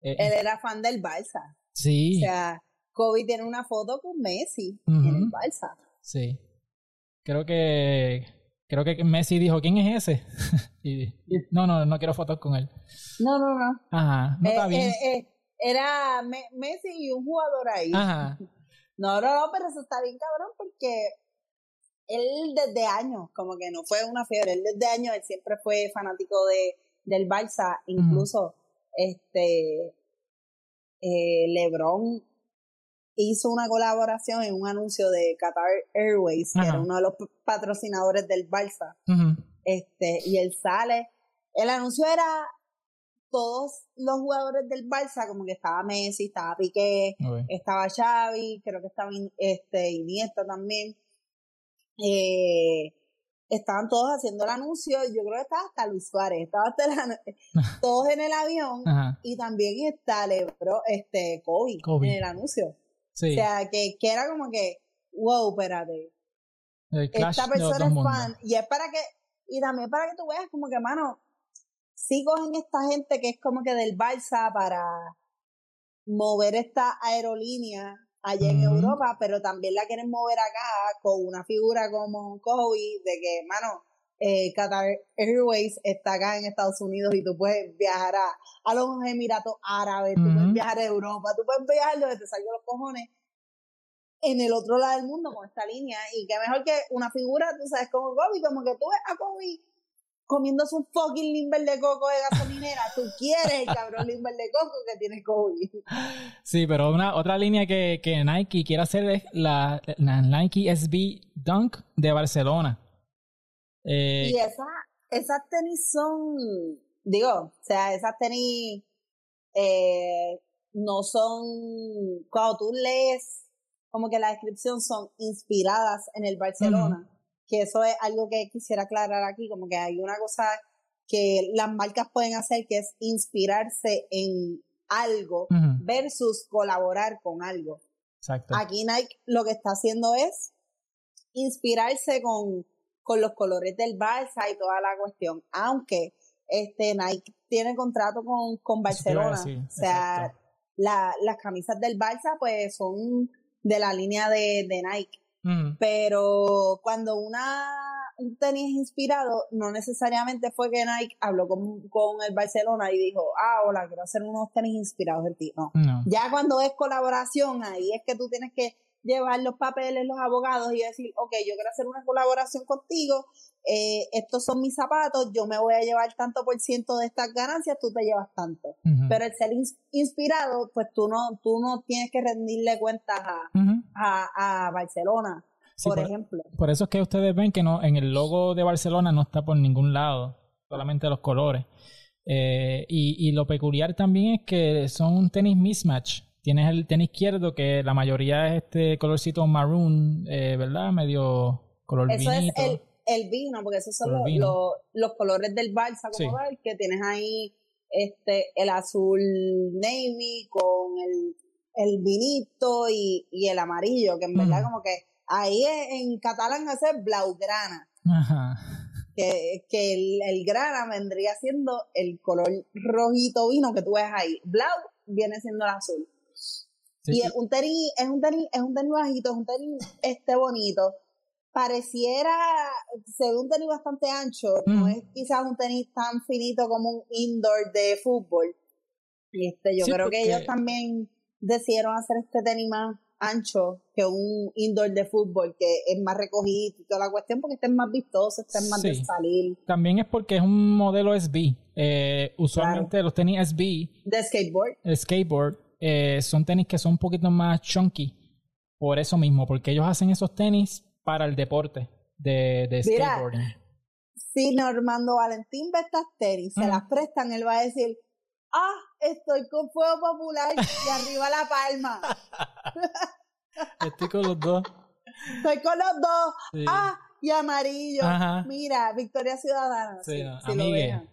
[0.00, 1.56] Eh, Él era fan del Balsa.
[1.72, 2.16] Sí.
[2.16, 5.76] O sea, Kobe tiene una foto con Messi en el Balsa.
[6.00, 6.38] Sí.
[7.22, 8.26] Creo que
[8.66, 10.24] creo que Messi dijo, ¿quién es ese?
[10.82, 11.14] y,
[11.50, 12.70] no, no, no quiero fotos con él.
[13.20, 13.80] No, no, no.
[13.90, 14.92] Ajá, no está eh, bien
[15.62, 17.92] era Messi y un jugador ahí.
[17.94, 18.38] Ajá.
[18.98, 21.08] No, no, no, pero eso está bien cabrón porque
[22.14, 25.90] él desde años, como que no fue una fiebre, él desde años, él siempre fue
[25.94, 28.54] fanático de, del Barça, incluso
[28.96, 29.94] este
[31.00, 32.22] eh, LeBron
[33.16, 38.26] hizo una colaboración en un anuncio de Qatar Airways, que era uno de los patrocinadores
[38.26, 38.94] del Barça.
[39.64, 41.10] Este, y él sale,
[41.54, 42.46] el anuncio era
[43.30, 47.16] todos los jugadores del Barça, como que estaba Messi, estaba Piqué,
[47.48, 50.96] estaba Xavi, creo que estaba este, Iniesta también.
[51.98, 52.92] Eh,
[53.48, 57.20] estaban todos haciendo el anuncio, yo creo que estaba hasta Luis Suárez, estaba hasta
[57.82, 58.82] todos en el avión
[59.22, 61.78] y también está Lebro, este, Kobe,
[62.08, 62.68] en el anuncio.
[62.68, 62.76] O
[63.14, 64.78] sea, que, que era como que,
[65.12, 66.12] wow, espérate.
[66.90, 68.98] Esta persona es fan y es para que,
[69.48, 71.22] y también para que tú veas como que, mano,
[71.94, 74.82] sí cogen esta gente que es como que del balsa para
[76.06, 81.90] mover esta aerolínea allá en Europa, pero también la quieren mover acá con una figura
[81.90, 83.84] como Kobe, de que, mano,
[84.20, 89.54] eh, Qatar Airways está acá en Estados Unidos y tú puedes viajar a, los Emiratos
[89.62, 93.08] Árabes, tú puedes viajar a Europa, tú puedes viajar donde te salgan los cojones
[94.20, 95.98] en el otro lado del mundo con esta línea.
[96.14, 99.16] Y qué mejor que una figura, tú sabes, como Kobe, como que tú ves a
[99.16, 99.60] Kobe
[100.32, 102.80] comiéndose un fucking limber de coco de gasolinera.
[102.94, 105.70] Tú quieres el cabrón limber de coco que tiene COVID.
[106.42, 111.76] Sí, pero una otra línea que, que Nike quiere hacer es la, Nike SB Dunk
[111.96, 112.80] de Barcelona.
[113.84, 114.64] Eh, y esa,
[115.10, 116.38] esas tenis son,
[117.04, 118.82] digo, o sea, esas tenis
[119.54, 120.40] eh,
[120.72, 123.44] no son, cuando tú lees
[123.90, 127.06] como que la descripción son inspiradas en el Barcelona,
[127.52, 130.44] que eso es algo que quisiera aclarar aquí, como que hay una cosa
[131.06, 135.48] que las marcas pueden hacer que es inspirarse en algo
[135.80, 137.82] versus colaborar con algo.
[138.16, 138.54] Exacto.
[138.56, 140.54] Aquí Nike lo que está haciendo es
[141.34, 142.64] inspirarse con,
[143.02, 146.14] con los colores del Barça y toda la cuestión, aunque
[146.48, 150.34] este Nike tiene contrato con, con Barcelona, o sea,
[150.76, 153.30] la, las camisas del Barça pues son
[153.62, 155.21] de la línea de, de Nike.
[155.78, 157.66] Pero cuando una
[158.18, 163.24] un tenis inspirado, no necesariamente fue que Nike habló con, con, el Barcelona y dijo,
[163.38, 165.52] ah, hola, quiero hacer unos tenis inspirados de ti.
[165.56, 165.72] no.
[166.06, 170.72] Ya cuando es colaboración, ahí es que tú tienes que llevar los papeles, los abogados
[170.72, 173.26] y decir, ok, yo quiero hacer una colaboración contigo,
[173.64, 177.32] eh, estos son mis zapatos, yo me voy a llevar tanto por ciento de estas
[177.32, 178.76] ganancias, tú te llevas tanto.
[179.08, 179.50] Pero el ser
[179.92, 183.20] inspirado, pues tú no, tú no tienes que rendirle cuentas
[183.94, 185.44] a, a, Barcelona,
[185.84, 186.42] por, ejemplo.
[186.56, 189.44] Por eso es que ustedes ven que no, en el logo de Barcelona no está
[189.44, 190.38] por ningún lado,
[190.68, 191.64] solamente los colores.
[192.24, 196.22] Eh, y, y lo peculiar también es que son un tenis mismatch.
[196.42, 200.90] Tienes el tenis izquierdo que la mayoría es este colorcito maroon, eh, ¿verdad?
[200.90, 206.10] Medio color Eso es el, el vino, porque esos son los, los, colores del balsa
[206.10, 207.54] como que tienes ahí
[207.90, 209.20] este el azul
[209.74, 211.36] navy con el,
[211.74, 217.04] el vinito y, y el amarillo, que en verdad como que ahí en catalán es
[217.04, 217.88] blaugrana.
[218.04, 218.58] Ajá.
[219.14, 224.40] Que, que el, el, grana vendría siendo el color rojito vino que tú ves ahí.
[224.42, 224.66] Blau
[225.06, 226.08] viene siendo el azul.
[227.06, 230.36] Y es un tenis, es un tenis, es un tenis bajito, es un tenis este
[230.36, 230.94] bonito
[231.52, 232.34] pareciera,
[233.06, 237.02] se ve un tenis bastante ancho, no es quizás un tenis tan finito como un
[237.10, 238.56] indoor de fútbol.
[239.32, 241.08] Este, yo creo que ellos también
[241.40, 246.74] decidieron hacer este tenis más ancho que un indoor de fútbol, que es más recogido
[246.78, 249.56] y toda la cuestión, porque este es más vistoso, este es más de salir.
[249.66, 251.54] También es porque es un modelo SB.
[251.76, 253.88] Eh, usualmente los tenis SB.
[254.04, 254.76] De skateboard.
[254.94, 255.56] Skateboard.
[255.84, 258.16] Eh, son tenis que son un poquito más chunky.
[258.78, 263.42] Por eso mismo, porque ellos hacen esos tenis para el deporte de, de skateboarding.
[264.14, 267.96] Si Normando Valentín ve estas tenis, se las prestan, él va a decir,
[268.52, 272.00] ah, estoy con Fuego Popular y arriba la palma.
[273.86, 274.62] estoy con los dos.
[275.36, 276.68] Estoy con los dos.
[276.68, 278.02] Ah, y amarillo.
[278.46, 279.98] Mira, Victoria Ciudadana.
[280.04, 280.22] Sí,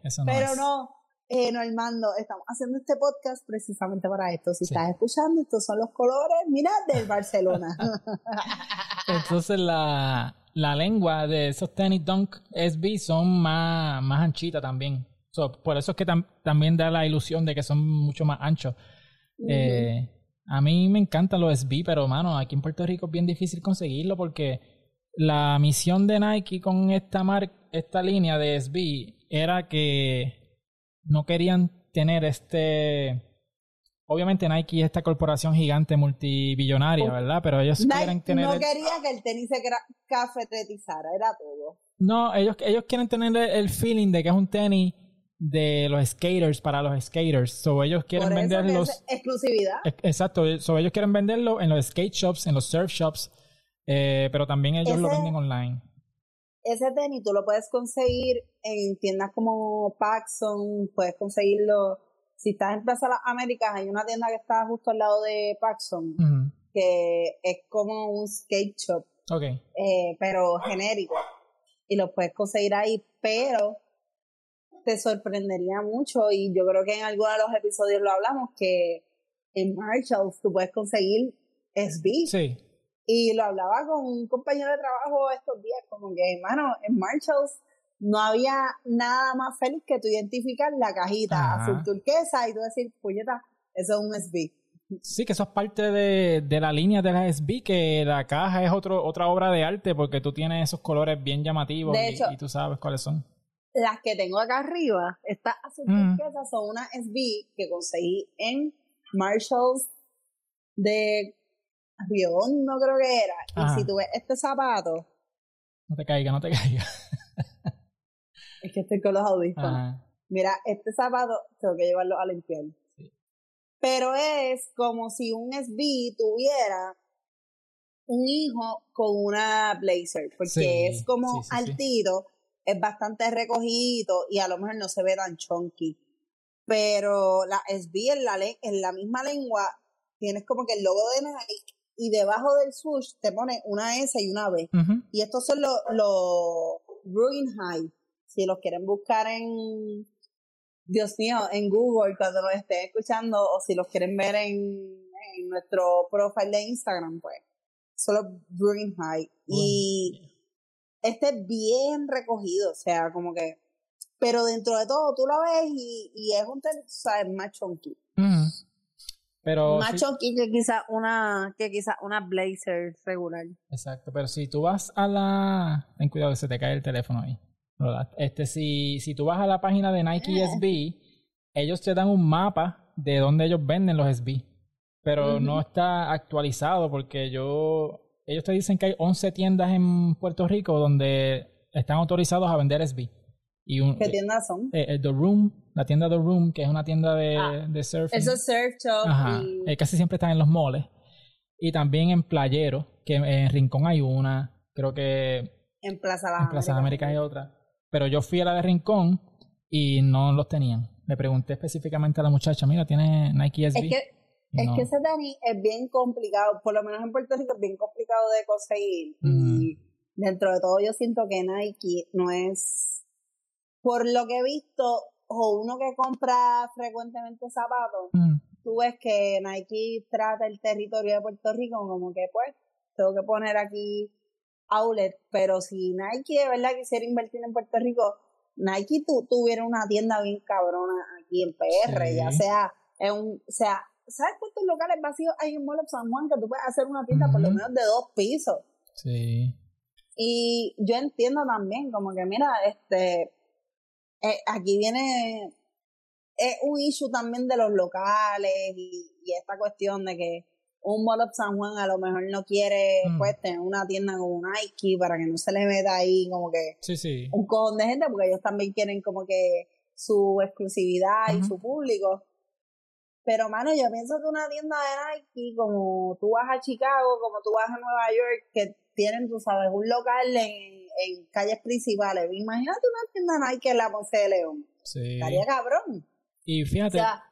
[0.03, 0.98] eso no Pero no,
[1.29, 4.51] eh, Normando, estamos haciendo este podcast precisamente para esto.
[4.53, 7.77] Si estás escuchando, estos son los colores, mira, del Barcelona.
[9.07, 15.05] Entonces la, la lengua de esos tenis Dunk SB son más, más anchitas también.
[15.63, 16.05] por eso es que
[16.43, 18.73] también da la ilusión de que son mucho más anchos.
[19.47, 20.09] Eh,
[20.47, 23.61] a mí me encantan los SB, pero mano, aquí en Puerto Rico es bien difícil
[23.61, 24.59] conseguirlo porque
[25.13, 30.38] la misión de Nike con esta marca, esta línea de SB era que
[31.09, 33.29] no querían tener este
[34.11, 37.41] Obviamente Nike es esta corporación gigante multibillonaria, ¿verdad?
[37.43, 38.43] Pero ellos quieren tener...
[38.43, 39.61] No quería que el tenis se
[40.07, 41.77] cafetizara, era todo.
[41.99, 44.95] No, ellos, ellos quieren tener el feeling de que es un tenis
[45.37, 47.53] de los skaters para los skaters.
[47.53, 48.83] So ellos quieren venderlo.
[49.07, 49.75] exclusividad.
[50.01, 50.57] Exacto.
[50.57, 53.31] So ellos quieren venderlo en los skate shops, en los surf shops,
[53.85, 55.81] eh, pero también ellos lo venden online.
[56.63, 61.99] Ese tenis tú lo puedes conseguir en tiendas como Paxson, puedes conseguirlo
[62.39, 65.57] si estás en Plaza Las Américas, hay una tienda que está justo al lado de
[65.59, 66.15] Paxson,
[66.73, 69.61] que es como un skate shop, okay.
[69.75, 71.15] Eh, pero genérico.
[71.89, 73.77] Y lo puedes conseguir ahí, pero
[74.85, 79.03] te sorprendería mucho, y yo creo que en alguno de los episodios lo hablamos, que
[79.53, 81.33] en Marshalls tú puedes conseguir
[81.75, 82.25] SB.
[82.25, 82.57] Sí.
[83.11, 87.59] Y lo hablaba con un compañero de trabajo estos días, como que, hermano, en Marshalls
[87.97, 92.93] no había nada más feliz que tú identificar la cajita azul turquesa y tú decir,
[93.01, 93.41] puñeta,
[93.73, 94.53] eso es un SB.
[95.01, 98.63] Sí, que eso es parte de, de, la línea de la SB, que la caja
[98.63, 101.97] es otro, otra obra de arte porque tú tienes esos colores bien llamativos
[102.31, 103.25] y, tú sabes cuáles son.
[103.73, 106.15] Las que tengo acá arriba, estas azul mm.
[106.15, 108.71] turquesas son una SB que conseguí en
[109.13, 109.89] Marshalls
[110.75, 111.38] de
[112.07, 113.35] no creo que era.
[113.55, 115.07] Y si tú ves este zapato...
[115.87, 116.83] No te caiga, no te caiga.
[118.61, 120.01] Es que estoy con los audífonos.
[120.27, 122.63] Mira, este zapato tengo que llevarlo a limpiar.
[123.79, 126.97] Pero es como si un SB tuviera
[128.07, 132.27] un hijo con una blazer, porque es como altito,
[132.65, 135.97] es bastante recogido y a lo mejor no se ve tan chunky.
[136.65, 139.65] Pero la SB en la, en la misma lengua
[140.17, 144.19] tienes como que el logo de Nike y debajo del swoosh te pone una S
[144.21, 144.69] y una B.
[145.11, 147.91] Y estos son los, los Ruin High.
[148.25, 150.07] Si los quieren buscar en,
[150.85, 154.97] Dios mío, en Google cuando los estén escuchando o si los quieren ver en,
[155.49, 157.37] nuestro profile de Instagram, pues,
[157.95, 159.29] solo Ruin High.
[159.45, 160.21] Y
[161.01, 163.59] este es bien recogido, o sea, como que,
[164.19, 167.03] pero dentro de todo tú lo ves y, y es un tenis,
[167.35, 167.97] más chunky.
[169.41, 173.45] Pero más chunky que quizá una que quizá una blazer regular.
[173.69, 177.21] Exacto, pero si tú vas a la ten cuidado que se te cae el teléfono
[177.21, 177.39] ahí.
[178.17, 180.47] Este si si tú vas a la página de Nike eh.
[180.47, 180.99] SB,
[181.53, 184.43] ellos te dan un mapa de dónde ellos venden los SB,
[185.01, 190.47] pero no está actualizado porque yo ellos te dicen que hay 11 tiendas en Puerto
[190.47, 193.09] Rico donde están autorizados a vender SB.
[193.71, 194.69] Y ¿Qué tiendas son?
[194.73, 197.83] Eh, eh, The Room, la tienda The Room, que es una tienda de, ah, de
[197.83, 198.17] surfing.
[198.17, 199.07] Eso es surf shop.
[199.07, 199.43] Ajá.
[199.67, 200.85] Eh, casi siempre están en los moles.
[201.59, 204.59] Y también en Playero, que en Rincón hay una.
[204.73, 205.51] Creo que.
[205.81, 207.55] En Plaza Las En Plaza América hay otra.
[207.91, 209.21] Pero yo fui a la de Rincón
[209.69, 210.89] y no los tenían.
[211.05, 213.85] Le pregunté específicamente a la muchacha, mira, tiene Nike SB.
[213.85, 214.19] Es que
[214.51, 217.77] es que ese tenis es bien complicado, por lo menos en Puerto Rico es bien
[217.77, 219.15] complicado de conseguir.
[219.21, 219.77] Y
[220.15, 223.05] dentro de todo yo siento que Nike no es,
[223.81, 228.11] por lo que he visto, o uno que compra frecuentemente zapatos,
[228.63, 232.55] tú ves que Nike trata el territorio de Puerto Rico como que pues
[232.95, 234.11] tengo que poner aquí
[234.67, 238.15] outlet, pero si Nike de verdad quisiera invertir en Puerto Rico,
[238.55, 243.51] Nike tu, tuviera una tienda bien cabrona aquí en PR, ya sea en un, o
[243.51, 246.85] sea, ¿sabes cuántos locales vacíos hay en Mall of San Juan que tú puedes hacer
[246.85, 248.57] una tienda por lo menos de dos pisos?
[248.95, 249.55] Sí.
[250.17, 253.31] Y yo entiendo también, como que mira, este,
[254.21, 255.53] eh, aquí viene,
[256.37, 260.45] es un issue también de los locales y, esta cuestión de que
[260.81, 263.17] un Mall of San Juan a lo mejor no quiere mm.
[263.19, 266.77] pues tener una tienda como Nike para que no se le meta ahí como que
[266.81, 267.29] sí, sí.
[267.31, 272.23] un cojón de gente porque ellos también quieren como que su exclusividad y su público
[273.29, 277.37] pero, mano, yo pienso que una tienda de Nike, como tú vas a Chicago, como
[277.43, 282.27] tú vas a Nueva York, que tienen, tú sabes, un local en, en calles principales.
[282.33, 284.65] Imagínate una tienda Nike en la Ponce de León.
[284.83, 285.13] Sí.
[285.13, 286.05] Estaría cabrón.
[286.43, 286.97] Y fíjate.
[286.97, 287.23] O sea,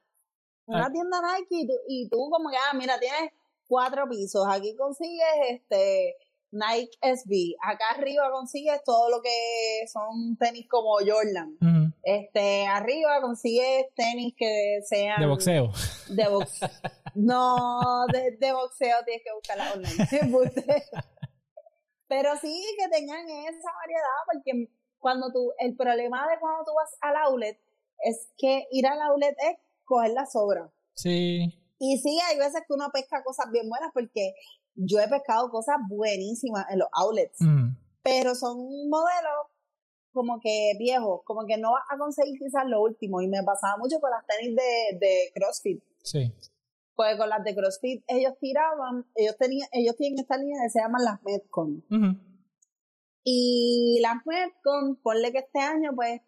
[0.65, 3.32] una tienda Nike y tú, y tú como que, ah, mira, tienes
[3.67, 4.47] cuatro pisos.
[4.49, 6.15] Aquí consigues este
[6.51, 7.58] Nike SB.
[7.62, 11.58] Acá arriba consigues todo lo que son tenis como Jordan.
[12.01, 15.19] Este, arriba consigues tenis que sean...
[15.19, 15.73] De boxeo.
[16.08, 16.69] De boxeo.
[17.15, 20.32] no, de, boxeo tienes que buscarla online.
[22.08, 26.96] Pero sí que tengan esa variedad, porque cuando tú, el problema de cuando tú vas
[27.02, 27.60] al outlet
[28.00, 30.72] es que ir al outlet es coger la sobra.
[30.93, 31.54] Sí.
[31.80, 34.34] Y sí, hay veces que uno pesca cosas bien buenas porque
[34.76, 37.70] yo he pescado cosas buenísimas en los outlets, mm.
[38.04, 38.58] pero son
[38.89, 39.48] modelos
[40.12, 43.22] como que viejos, como que no vas a conseguir quizás lo último.
[43.22, 45.84] Y me pasaba mucho con las tenis de, de CrossFit.
[46.02, 46.34] Sí.
[46.97, 50.79] Pues con las de CrossFit ellos tiraban, ellos tenían, ellos tienen esta línea que se
[50.79, 51.83] llaman las Metcon.
[53.23, 56.21] Y las Metcon, ponle que este año, pues,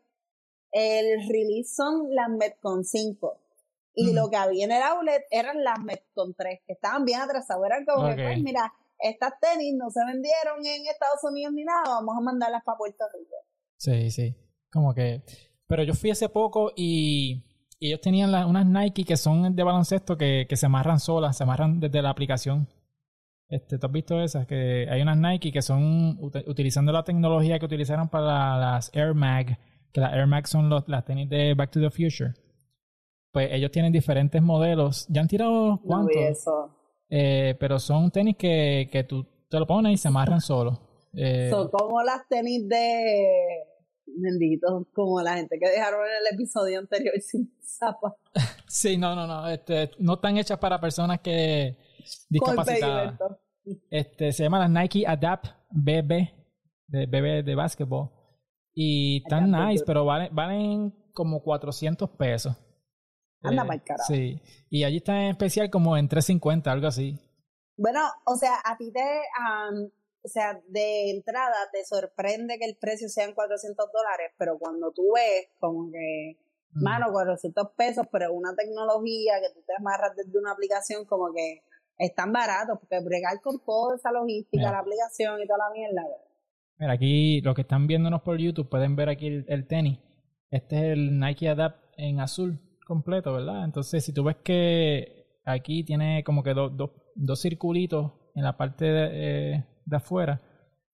[0.72, 3.42] el release son las Metcon 5.
[3.96, 7.66] Y lo que había en el outlet eran las Metcon 3, que estaban bien atrasadas.
[7.66, 11.84] Eran como que, pues, mira, estas tenis no se vendieron en Estados Unidos ni nada,
[11.86, 13.36] vamos a mandarlas para Puerto Rico.
[13.78, 14.36] Sí, sí.
[14.72, 15.24] Como que.
[15.66, 17.44] Pero yo fui hace poco y,
[17.88, 21.80] ellos tenían unas Nike que son de baloncesto que, que se amarran solas, se amarran
[21.80, 22.68] desde la aplicación.
[23.48, 24.46] Este, ¿Tú has visto esas?
[24.46, 29.58] Que hay unas Nike que son utilizando la tecnología que utilizaron para las Air Mag,
[29.92, 32.34] que las Air Mag son los, las tenis de Back to the Future.
[33.32, 35.08] Pues ellos tienen diferentes modelos.
[35.10, 36.16] Ya han tirado cuántos.
[36.16, 36.76] eso.
[37.10, 40.80] Eh, pero son tenis que, que tú te lo pones y se amarran solos.
[41.14, 43.64] Eh, son como las tenis de
[44.18, 48.20] benditos, como la gente que dejaron en el episodio anterior sin zapatos.
[48.68, 51.78] sí, no, no, no, este, no están hechas para personas que
[52.30, 53.20] discapacitadas.
[53.90, 56.30] Este, se llaman las Nike Adapt BB,
[56.88, 58.10] de BB de básquetbol.
[58.74, 62.56] Y están nice, pero valen, valen como 400 pesos.
[63.42, 64.14] Anda eh, carajo.
[64.14, 64.42] Sí.
[64.70, 67.20] Y allí está en especial como en 350, algo así.
[67.78, 69.90] Bueno, o sea, a ti te, o
[70.30, 75.50] sea, de entrada te sorprende que el precio sean 400 dólares, pero cuando tú ves
[75.60, 76.38] como que,
[76.72, 76.84] mm.
[76.84, 81.64] mano, 400 pesos, pero una tecnología que tú te amarras desde una aplicación como que
[82.00, 86.02] es tan barato, porque bregar con toda esa logística, la aplicación y toda la mierda.
[86.78, 90.00] Mira, aquí los que están viéndonos por YouTube pueden ver aquí el, tenis.
[90.50, 93.66] Este es el Nike Adapt en azul completo, ¿verdad?
[93.66, 98.56] Entonces, si tú ves que aquí tiene como que dos, dos, dos circulitos en la
[98.56, 100.42] parte de, eh, de afuera.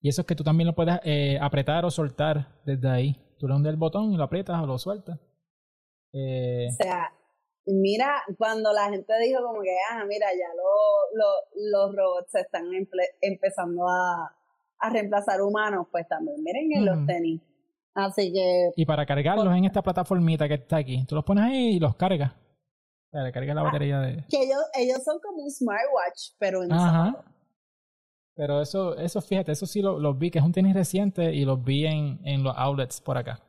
[0.01, 3.19] Y eso es que tú también lo puedes eh, apretar o soltar desde ahí.
[3.39, 5.19] Tú le hundes el botón y lo aprietas o lo sueltas.
[6.13, 7.11] Eh, o sea,
[7.65, 12.41] mira, cuando la gente dijo como que, ah, mira, ya lo, lo, los robots se
[12.41, 12.65] están
[13.21, 14.31] empezando a,
[14.79, 17.41] a, reemplazar humanos, pues también miren en los tenis.
[17.95, 18.71] Así que...
[18.75, 21.95] Y para cargarlos en esta plataformita que está aquí, tú los pones ahí y los
[21.95, 22.31] cargas.
[22.31, 24.23] O sea, le cargas la ah, batería de...
[24.29, 27.25] Que ellos, ellos son como un smartwatch, pero en Ajá.
[28.35, 31.45] Pero eso, eso fíjate, eso sí los lo vi, que es un tenis reciente y
[31.45, 33.39] los vi en, en los outlets por acá.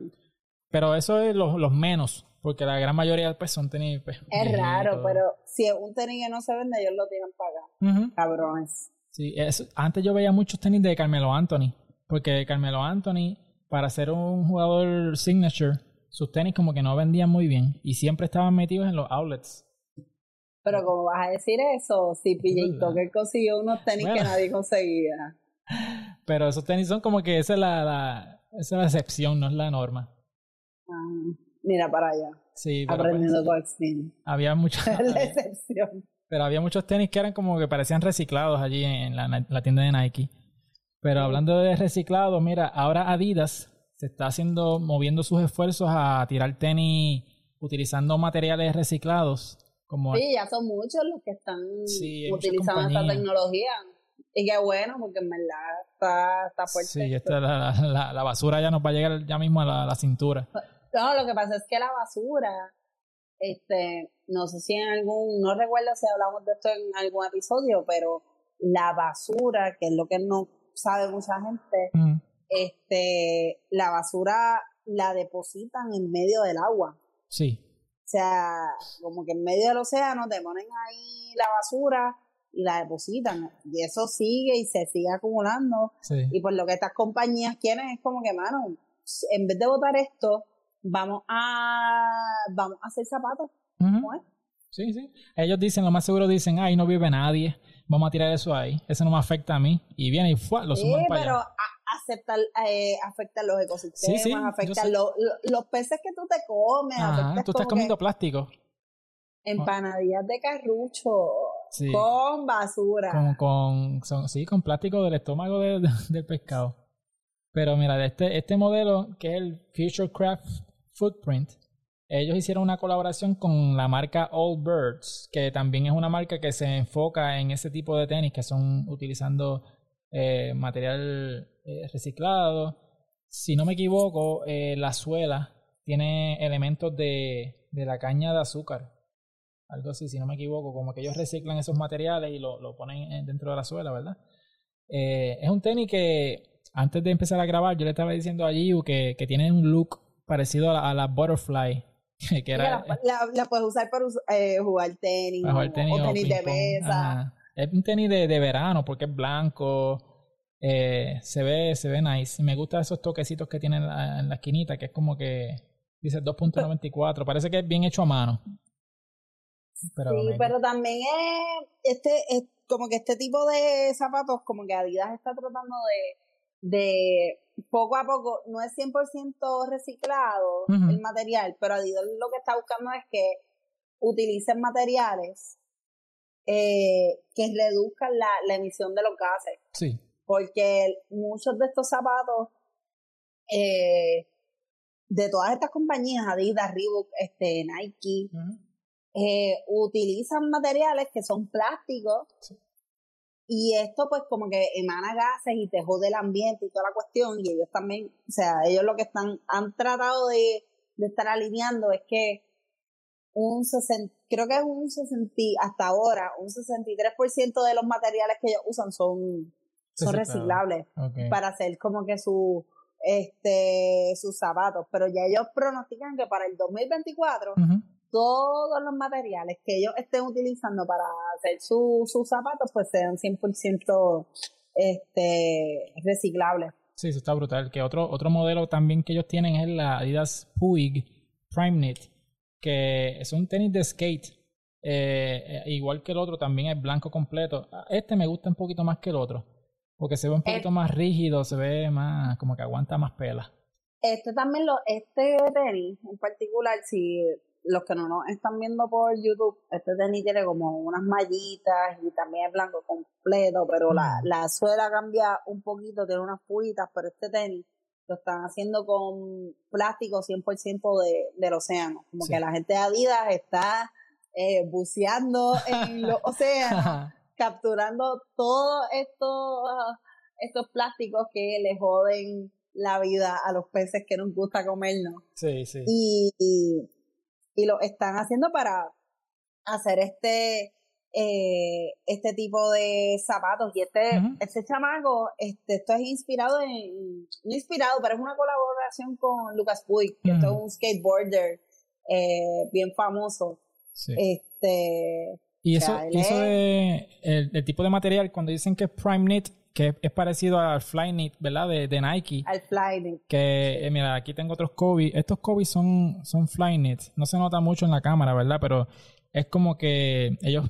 [0.69, 4.01] Pero eso es los, los menos, porque la gran mayoría pues son tenis.
[4.03, 7.29] Pues, es raro, pero si es un tenis que no se vende, ellos lo tienen
[7.37, 8.11] pagado.
[8.15, 8.91] Cabrones.
[9.11, 9.35] Sí,
[9.75, 11.73] antes yo veía muchos tenis de Carmelo Anthony,
[12.07, 17.47] porque Carmelo Anthony, para ser un jugador signature, sus tenis como que no vendían muy
[17.47, 19.66] bien y siempre estaban metidos en los outlets.
[20.67, 25.37] Pero como vas a decir eso, si PJ Tucker consiguió unos tenis que nadie conseguía.
[26.25, 29.47] Pero esos tenis son como que esa es la, la, esa es la excepción, no
[29.47, 30.13] es la norma.
[30.89, 32.31] Ah, mira para allá.
[32.53, 33.77] Sí, aprendiendo pues,
[34.25, 34.85] Había muchos.
[34.87, 36.03] la excepción.
[36.27, 39.83] Pero había muchos tenis que eran como que parecían reciclados allí en la, la tienda
[39.83, 40.29] de Nike.
[40.99, 46.59] Pero hablando de reciclado, mira, ahora Adidas se está haciendo, moviendo sus esfuerzos a tirar
[46.59, 47.23] tenis
[47.61, 49.59] utilizando materiales reciclados
[50.15, 51.59] sí, ya son muchos los que están
[52.31, 53.71] utilizando esta tecnología.
[54.33, 56.91] Y qué bueno, porque en verdad está, está fuerte.
[56.91, 59.85] Sí, esta, la, la, la, basura ya nos va a llegar ya mismo a la,
[59.85, 60.47] la, cintura.
[60.93, 62.73] No, lo que pasa es que la basura,
[63.39, 67.83] este, no sé si en algún, no recuerdo si hablamos de esto en algún episodio,
[67.87, 68.21] pero
[68.59, 72.19] la basura, que es lo que no sabe mucha gente,
[72.49, 76.97] este, la basura la depositan en medio del agua.
[77.27, 77.66] Sí.
[78.07, 78.69] O sea,
[79.01, 82.15] como que en medio del océano te ponen ahí la basura
[82.53, 83.51] y la depositan.
[83.65, 85.91] Y eso sigue y se sigue acumulando.
[86.31, 88.77] Y por lo que estas compañías quieren es como que, mano,
[89.31, 90.45] en vez de botar esto,
[90.83, 92.09] vamos a,
[92.55, 93.51] vamos a hacer zapatos.
[94.69, 95.11] Sí, sí.
[95.35, 98.81] Ellos dicen, lo más seguro dicen, ahí no vive nadie, vamos a tirar eso ahí,
[98.87, 99.81] eso no me afecta a mí.
[99.97, 100.63] Y viene y ¡fua!
[100.63, 101.39] lo suman para pero
[101.95, 106.97] aceptar, eh, afecta los ecosistemas, afecta los peces que tú te comes.
[107.45, 108.47] tú estás comiendo plástico.
[109.43, 111.09] Empanadillas de carrucho
[111.93, 113.35] con basura.
[113.37, 116.75] Con, con, sí, con plástico del estómago del pescado.
[117.53, 120.45] Pero mira, este, este modelo, que es el Future Craft
[120.93, 121.51] Footprint,
[122.09, 126.51] ellos hicieron una colaboración con la marca All Birds, que también es una marca que
[126.51, 129.63] se enfoca en ese tipo de tenis que son utilizando
[130.11, 132.77] eh, material eh, reciclado.
[133.29, 138.93] Si no me equivoco, eh, la suela tiene elementos de, de, la caña de azúcar.
[139.69, 142.75] Algo así, si no me equivoco, como que ellos reciclan esos materiales y lo, lo
[142.75, 144.17] ponen dentro de la suela, ¿verdad?
[144.89, 148.83] es un tenis que antes de empezar a grabar yo le estaba diciendo a Giu
[148.83, 151.83] que, que tiene un look parecido a la, Butterfly.
[152.45, 154.05] Que era, la, puedes usar para
[154.63, 157.33] jugar tenis, o, tenis, de mesa.
[157.57, 159.97] Es un tenis de, de verano porque es blanco.
[160.61, 162.43] Eh, se ve se ve nice.
[162.43, 165.55] Me gustan esos toquecitos que tiene en la, esquinita, que es como que
[165.99, 167.25] dice 2.94.
[167.25, 168.41] Parece que es bien hecho a mano.
[169.95, 174.75] Pero sí, pero también es, este, es como que este tipo de zapatos, como que
[174.75, 175.75] Adidas está tratando
[176.61, 177.39] de, de
[177.71, 182.91] poco a poco, no es 100% reciclado el material, pero Adidas lo que está buscando
[182.91, 183.37] es que
[183.99, 185.56] utilicen materiales
[186.47, 189.59] eh, que reduzcan la, la, emisión de los gases.
[189.73, 189.99] Sí.
[190.25, 192.47] Porque muchos de estos zapatos
[193.51, 194.27] eh,
[195.09, 198.29] de todas estas compañías, Adidas, Reebok, este, Nike,
[199.13, 202.27] eh, utilizan materiales que son plásticos.
[203.49, 206.93] Y esto pues como que emana gases y te jode el ambiente y toda la
[206.93, 207.39] cuestión.
[207.39, 210.65] Y ellos también, o sea, ellos lo que están, han tratado de,
[210.97, 212.43] de estar alineando es que
[213.33, 218.51] un 60, creo que es un 60, hasta ahora, un 63% de los materiales que
[218.51, 219.53] ellos usan son,
[219.93, 220.87] son reciclables
[221.29, 222.65] para hacer como que su,
[223.01, 224.85] este, sus zapatos.
[224.91, 227.55] Pero ya ellos pronostican que para el 2024,
[228.11, 231.03] todos los materiales que ellos estén utilizando para
[231.37, 234.25] hacer sus zapatos, pues sean 100%
[234.75, 236.73] este, reciclables.
[236.95, 237.69] Sí, eso está brutal.
[237.71, 241.05] Que otro, otro modelo también que ellos tienen es la Adidas Puig
[241.49, 242.16] Prime Knit
[242.59, 244.27] que es un tenis de skate.
[244.81, 247.67] Eh, eh, igual que el otro, también es blanco completo.
[247.89, 249.45] Este me gusta un poquito más que el otro,
[249.97, 253.51] porque se ve un poquito más rígido, se ve más, como que aguanta más pela.
[254.01, 257.23] Este también lo, este tenis en particular, si
[257.63, 262.11] los que no nos están viendo por YouTube, este tenis tiene como unas mallitas y
[262.11, 264.27] también es blanco completo, pero la, mm.
[264.27, 267.65] la suela cambia un poquito, tiene unas puitas, pero este tenis
[268.07, 272.05] lo están haciendo con plástico 100% de, del océano.
[272.11, 273.91] Como que la gente de Adidas está
[274.33, 279.69] eh, buceando en los océanos, capturando todos estos,
[280.39, 285.23] estos plásticos que le joden la vida a los peces que nos gusta comernos.
[285.33, 285.83] Sí, sí.
[285.87, 286.31] Y,
[287.55, 288.93] y, lo están haciendo para
[289.65, 290.71] hacer este
[291.13, 297.55] eh, este tipo de zapatos y este este chamaco este esto es inspirado en no
[297.55, 301.61] inspirado pero es una colaboración con Lucas Puig que es un skateboarder
[302.09, 303.59] eh, bien famoso
[303.93, 309.49] este y eso, eso de, el, tipo de material cuando dicen que es prime knit
[309.77, 311.67] que es parecido al Flyknit, ¿verdad?
[311.67, 312.43] De, de Nike.
[312.47, 313.21] Al Flyknit.
[313.27, 315.11] Que, eh, mira, aquí tengo otros Kobe.
[315.13, 317.01] Estos Kobe son, son Flyknit.
[317.15, 318.57] No se nota mucho en la cámara, ¿verdad?
[318.59, 318.87] Pero
[319.33, 320.67] es como que ellos...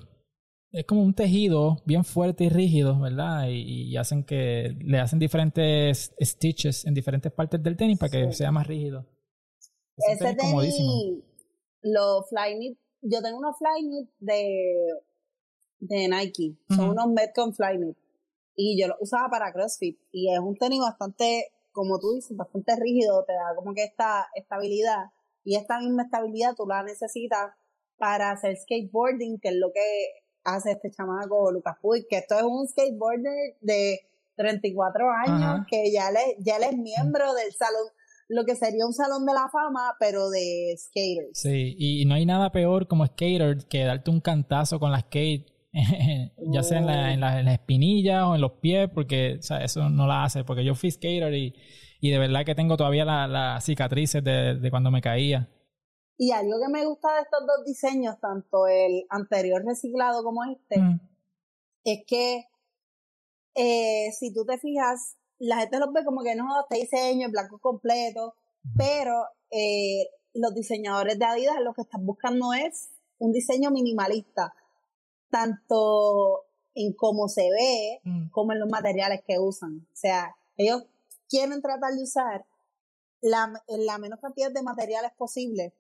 [0.72, 3.48] Es como un tejido bien fuerte y rígido, ¿verdad?
[3.50, 4.76] Y, hacen que...
[4.80, 9.06] Le hacen diferentes stitches en diferentes partes del tenis para que sea más rígido.
[9.98, 11.24] Ese tenis,
[11.82, 12.78] los Flyknit...
[13.02, 14.90] Yo tengo unos Flyknit de,
[15.80, 16.58] de Nike.
[16.70, 17.96] Son unos Metcon Flyknit
[18.58, 22.76] y yo lo usaba para CrossFit y es un tenis bastante, como tú dices, bastante
[22.76, 25.12] rígido, te da como que esta estabilidad
[25.44, 27.52] y esta misma estabilidad tú la necesitas
[27.98, 30.08] para hacer skateboarding, que es lo que
[30.48, 34.00] hace este chamaco Lucas Puig, que esto es un skateboarder de
[34.36, 37.88] 34 años, que ya le, ya es miembro del salón,
[38.30, 41.32] lo que sería un salón de la fama, pero de skaters.
[41.34, 45.58] Sí, y no hay nada peor como skater que darte un cantazo con la skate
[46.54, 50.24] ya sea en, la, en, las espinillas o en los pies, porque eso no la
[50.24, 51.54] hace, porque yo fui skater y,
[52.00, 55.50] y de verdad que tengo todavía las la cicatrices de, de, cuando me caía.
[56.18, 60.80] Y algo que me gusta de estos dos diseños, tanto el anterior reciclado como este,
[60.80, 61.00] mm.
[61.84, 62.46] es que
[63.54, 67.32] eh, si tú te fijas, la gente los ve como que no, este diseño, es
[67.32, 68.34] blanco completo,
[68.76, 72.90] pero eh, los diseñadores de Adidas lo que están buscando es
[73.20, 74.54] un diseño minimalista
[75.30, 78.30] tanto en cómo se ve mm.
[78.30, 79.88] como en los materiales que usan.
[79.92, 80.84] O sea, ellos
[81.30, 82.46] quieren tratar de usar
[83.22, 85.74] la, la menos cantidad de materiales posible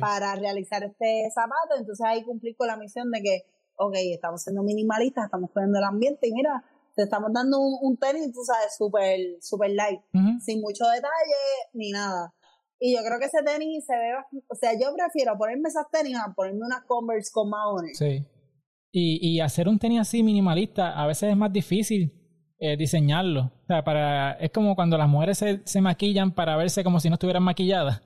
[0.00, 1.78] para realizar este zapato.
[1.78, 3.42] Entonces ahí cumplir con la misión de que,
[3.76, 6.64] ok, estamos siendo minimalistas, estamos cuidando el ambiente y mira,
[6.94, 10.00] te estamos dando un, tenis, tú sabes, súper super light,
[10.40, 12.34] sin mucho detalle ni nada.
[12.78, 16.16] Y yo creo que ese tenis se ve, o sea, yo prefiero ponerme esas tenis
[16.18, 17.96] a ponerme unas Converse con maones.
[17.96, 18.26] Sí.
[18.90, 22.12] Y, y hacer un tenis así minimalista a veces es más difícil
[22.58, 23.52] eh, diseñarlo.
[23.64, 27.08] O sea, para, es como cuando las mujeres se, se maquillan para verse como si
[27.08, 28.02] no estuvieran maquilladas.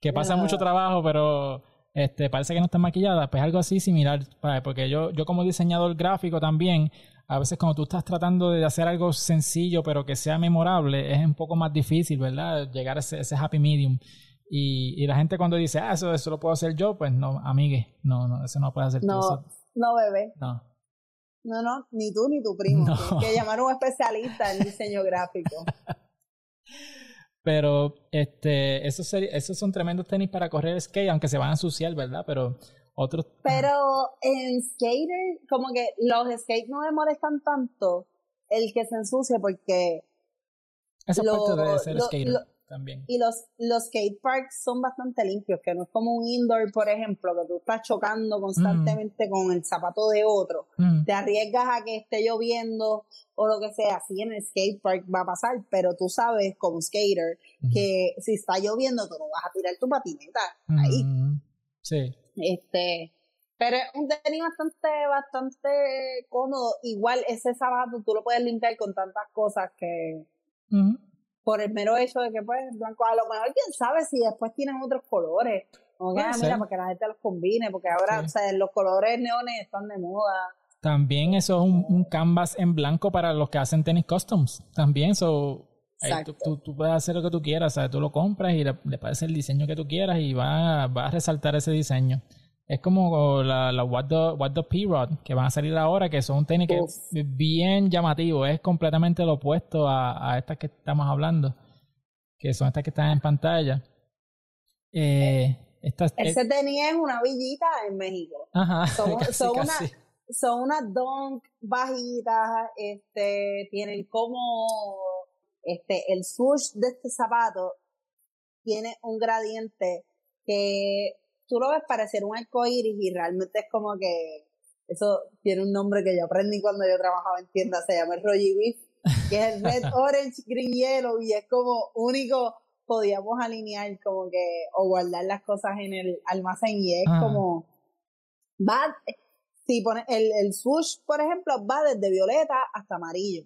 [0.00, 3.28] Que pasa mucho trabajo, pero este, parece que no están maquilladas.
[3.28, 4.20] Pues algo así similar.
[4.62, 6.90] Porque yo, yo como diseñador gráfico también,
[7.26, 11.24] a veces cuando tú estás tratando de hacer algo sencillo pero que sea memorable, es
[11.24, 12.70] un poco más difícil, ¿verdad?
[12.70, 13.98] Llegar a ese, ese happy medium.
[14.50, 17.38] Y, y, la gente cuando dice, ah, eso, eso lo puedo hacer yo, pues no,
[17.44, 19.20] amigue, no, no, eso no puede hacer no.
[19.20, 19.44] tú.
[19.74, 20.32] No, bebé.
[20.40, 20.62] No.
[21.44, 22.86] No, no, ni tú ni tu primo.
[23.10, 23.18] No.
[23.20, 25.64] que llamar a un especialista en diseño gráfico.
[27.48, 31.94] Pero este, esos, esos son tremendos tenis para correr skate, aunque se van a ensuciar,
[31.94, 32.22] ¿verdad?
[32.26, 32.58] Pero
[32.94, 33.26] otros.
[33.42, 38.06] Pero en skater, como que los skate no me molestan tanto
[38.50, 40.04] el que se ensucie porque.
[41.06, 42.34] Esa parte de ser skater.
[43.06, 46.88] Y los, los skate parks son bastante limpios, que no es como un indoor, por
[46.88, 49.30] ejemplo, que tú estás chocando constantemente mm.
[49.30, 50.66] con el zapato de otro.
[50.76, 51.04] Mm.
[51.04, 53.96] Te arriesgas a que esté lloviendo o lo que sea.
[53.96, 57.38] Así en el skate park va a pasar, pero tú sabes como skater
[57.72, 61.04] que si está lloviendo tú no vas a tirar tu patineta ahí.
[61.04, 61.40] Mm.
[61.80, 62.14] Sí.
[62.36, 63.12] Este,
[63.56, 65.68] pero es un tenis bastante, bastante
[66.28, 66.74] cómodo.
[66.82, 70.24] Igual ese zapato tú lo puedes limpiar con tantas cosas que
[71.48, 74.52] por el mero hecho de que pues blanco a lo mejor quién sabe si después
[74.54, 75.64] tienen otros colores.
[75.96, 79.18] O que, mira para que la gente los combine porque ahora o sea, los colores
[79.18, 80.34] neones están de moda.
[80.82, 84.62] También eso es un, canvas en blanco para los que hacen tenis customs.
[84.74, 85.66] También so
[86.42, 87.92] tú, tú, puedes hacer lo que tú quieras, ¿sabes?
[87.92, 91.06] tú lo compras y le, puedes hacer el diseño que tú quieras y va, va
[91.06, 92.20] a resaltar ese diseño.
[92.68, 96.20] Es como la, la What the, What the P-Rod que van a salir ahora, que
[96.20, 98.44] son un tenis que es bien llamativo.
[98.44, 101.54] Es completamente lo opuesto a, a, estas que estamos hablando,
[102.38, 103.82] que son estas que están en pantalla.
[104.92, 108.50] Eh, estas, Ese tenis es una villita en México.
[108.52, 109.72] Ajá, son, son, Una,
[110.28, 114.36] son unas donk bajitas, este, tienen como
[115.62, 117.72] este, el swoosh de este zapato
[118.62, 120.04] tiene un gradiente
[120.44, 121.12] que
[121.48, 124.46] tú lo ves parecer un arcoíris y realmente es como que
[124.86, 128.22] eso tiene un nombre que yo aprendí cuando yo trabajaba en tiendas, se llama el
[128.22, 128.78] Beef,
[129.28, 132.54] que es el Red, Orange, Green, Yellow y es como único
[132.86, 137.20] podíamos alinear como que o guardar las cosas en el almacén y es ah.
[137.20, 137.66] como
[138.66, 138.96] va
[139.66, 143.44] si pone el, el swoosh por ejemplo va desde violeta hasta amarillo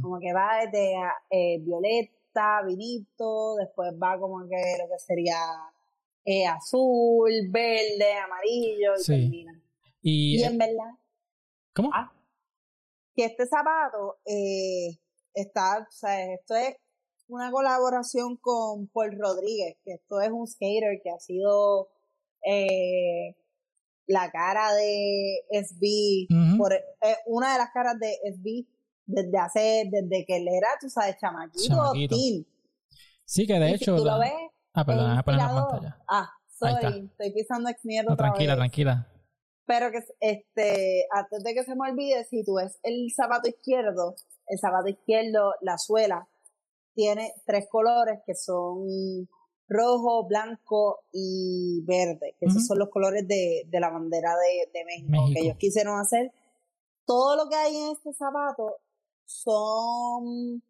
[0.00, 0.94] como que va desde
[1.30, 5.36] eh, violeta vinito después va como que lo que sería
[6.24, 9.62] eh, azul verde amarillo y termina.
[10.02, 10.92] Y, en verdad
[11.74, 11.90] ¿cómo?
[11.92, 12.12] Ah,
[13.14, 14.98] que este zapato eh,
[15.34, 16.76] está o sea esto es
[17.28, 21.88] una colaboración con Paul Rodríguez, que esto es un skater que ha sido
[22.44, 23.36] eh,
[24.06, 26.82] la cara de SB, por, eh,
[27.26, 28.66] una de las caras de SB
[29.06, 31.92] desde hace, desde que él era, tú sabes, chamaquito,
[33.26, 33.96] Sí, que de hecho.
[33.96, 34.32] tú lo ves,
[34.74, 35.98] ah, perdón, poner la pantalla.
[36.08, 39.08] Ah, sorry, estoy pisando ex no, Tranquila, tranquila.
[39.66, 44.14] Pero que, este, antes de que se me olvide, si tú ves el zapato izquierdo,
[44.46, 46.28] el zapato izquierdo, la suela,
[46.94, 48.86] tiene tres colores que son
[49.68, 54.84] rojo, blanco y verde, que esos son los colores de, de la bandera de, de
[54.84, 56.32] México, que ellos quisieron hacer.
[57.06, 58.76] Todo lo que hay en este zapato
[59.24, 60.62] son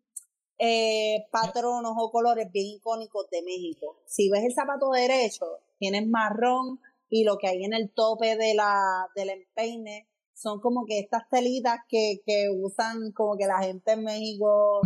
[0.58, 3.98] eh, patronos o colores bien icónicos de México.
[4.06, 5.46] Si ves el zapato derecho,
[5.78, 10.84] tienes marrón y lo que hay en el tope de la, del empeine son como
[10.84, 14.80] que estas telitas que, que usan como que la gente en México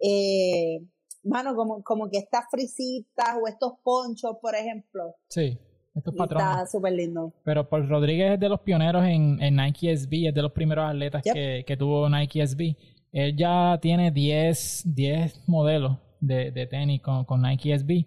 [0.00, 0.80] eh,
[1.24, 5.14] mano, como, como que estas frisitas o estos ponchos, por ejemplo.
[5.28, 5.58] Sí,
[5.94, 6.48] estos patrones.
[6.48, 7.32] Está súper lindo.
[7.44, 10.88] Pero Paul Rodríguez es de los pioneros en, en Nike SB, es de los primeros
[10.88, 12.76] atletas que, que, tuvo Nike SB.
[13.12, 18.06] Él ya tiene 10, 10 modelos de, de tenis con, con, Nike SB.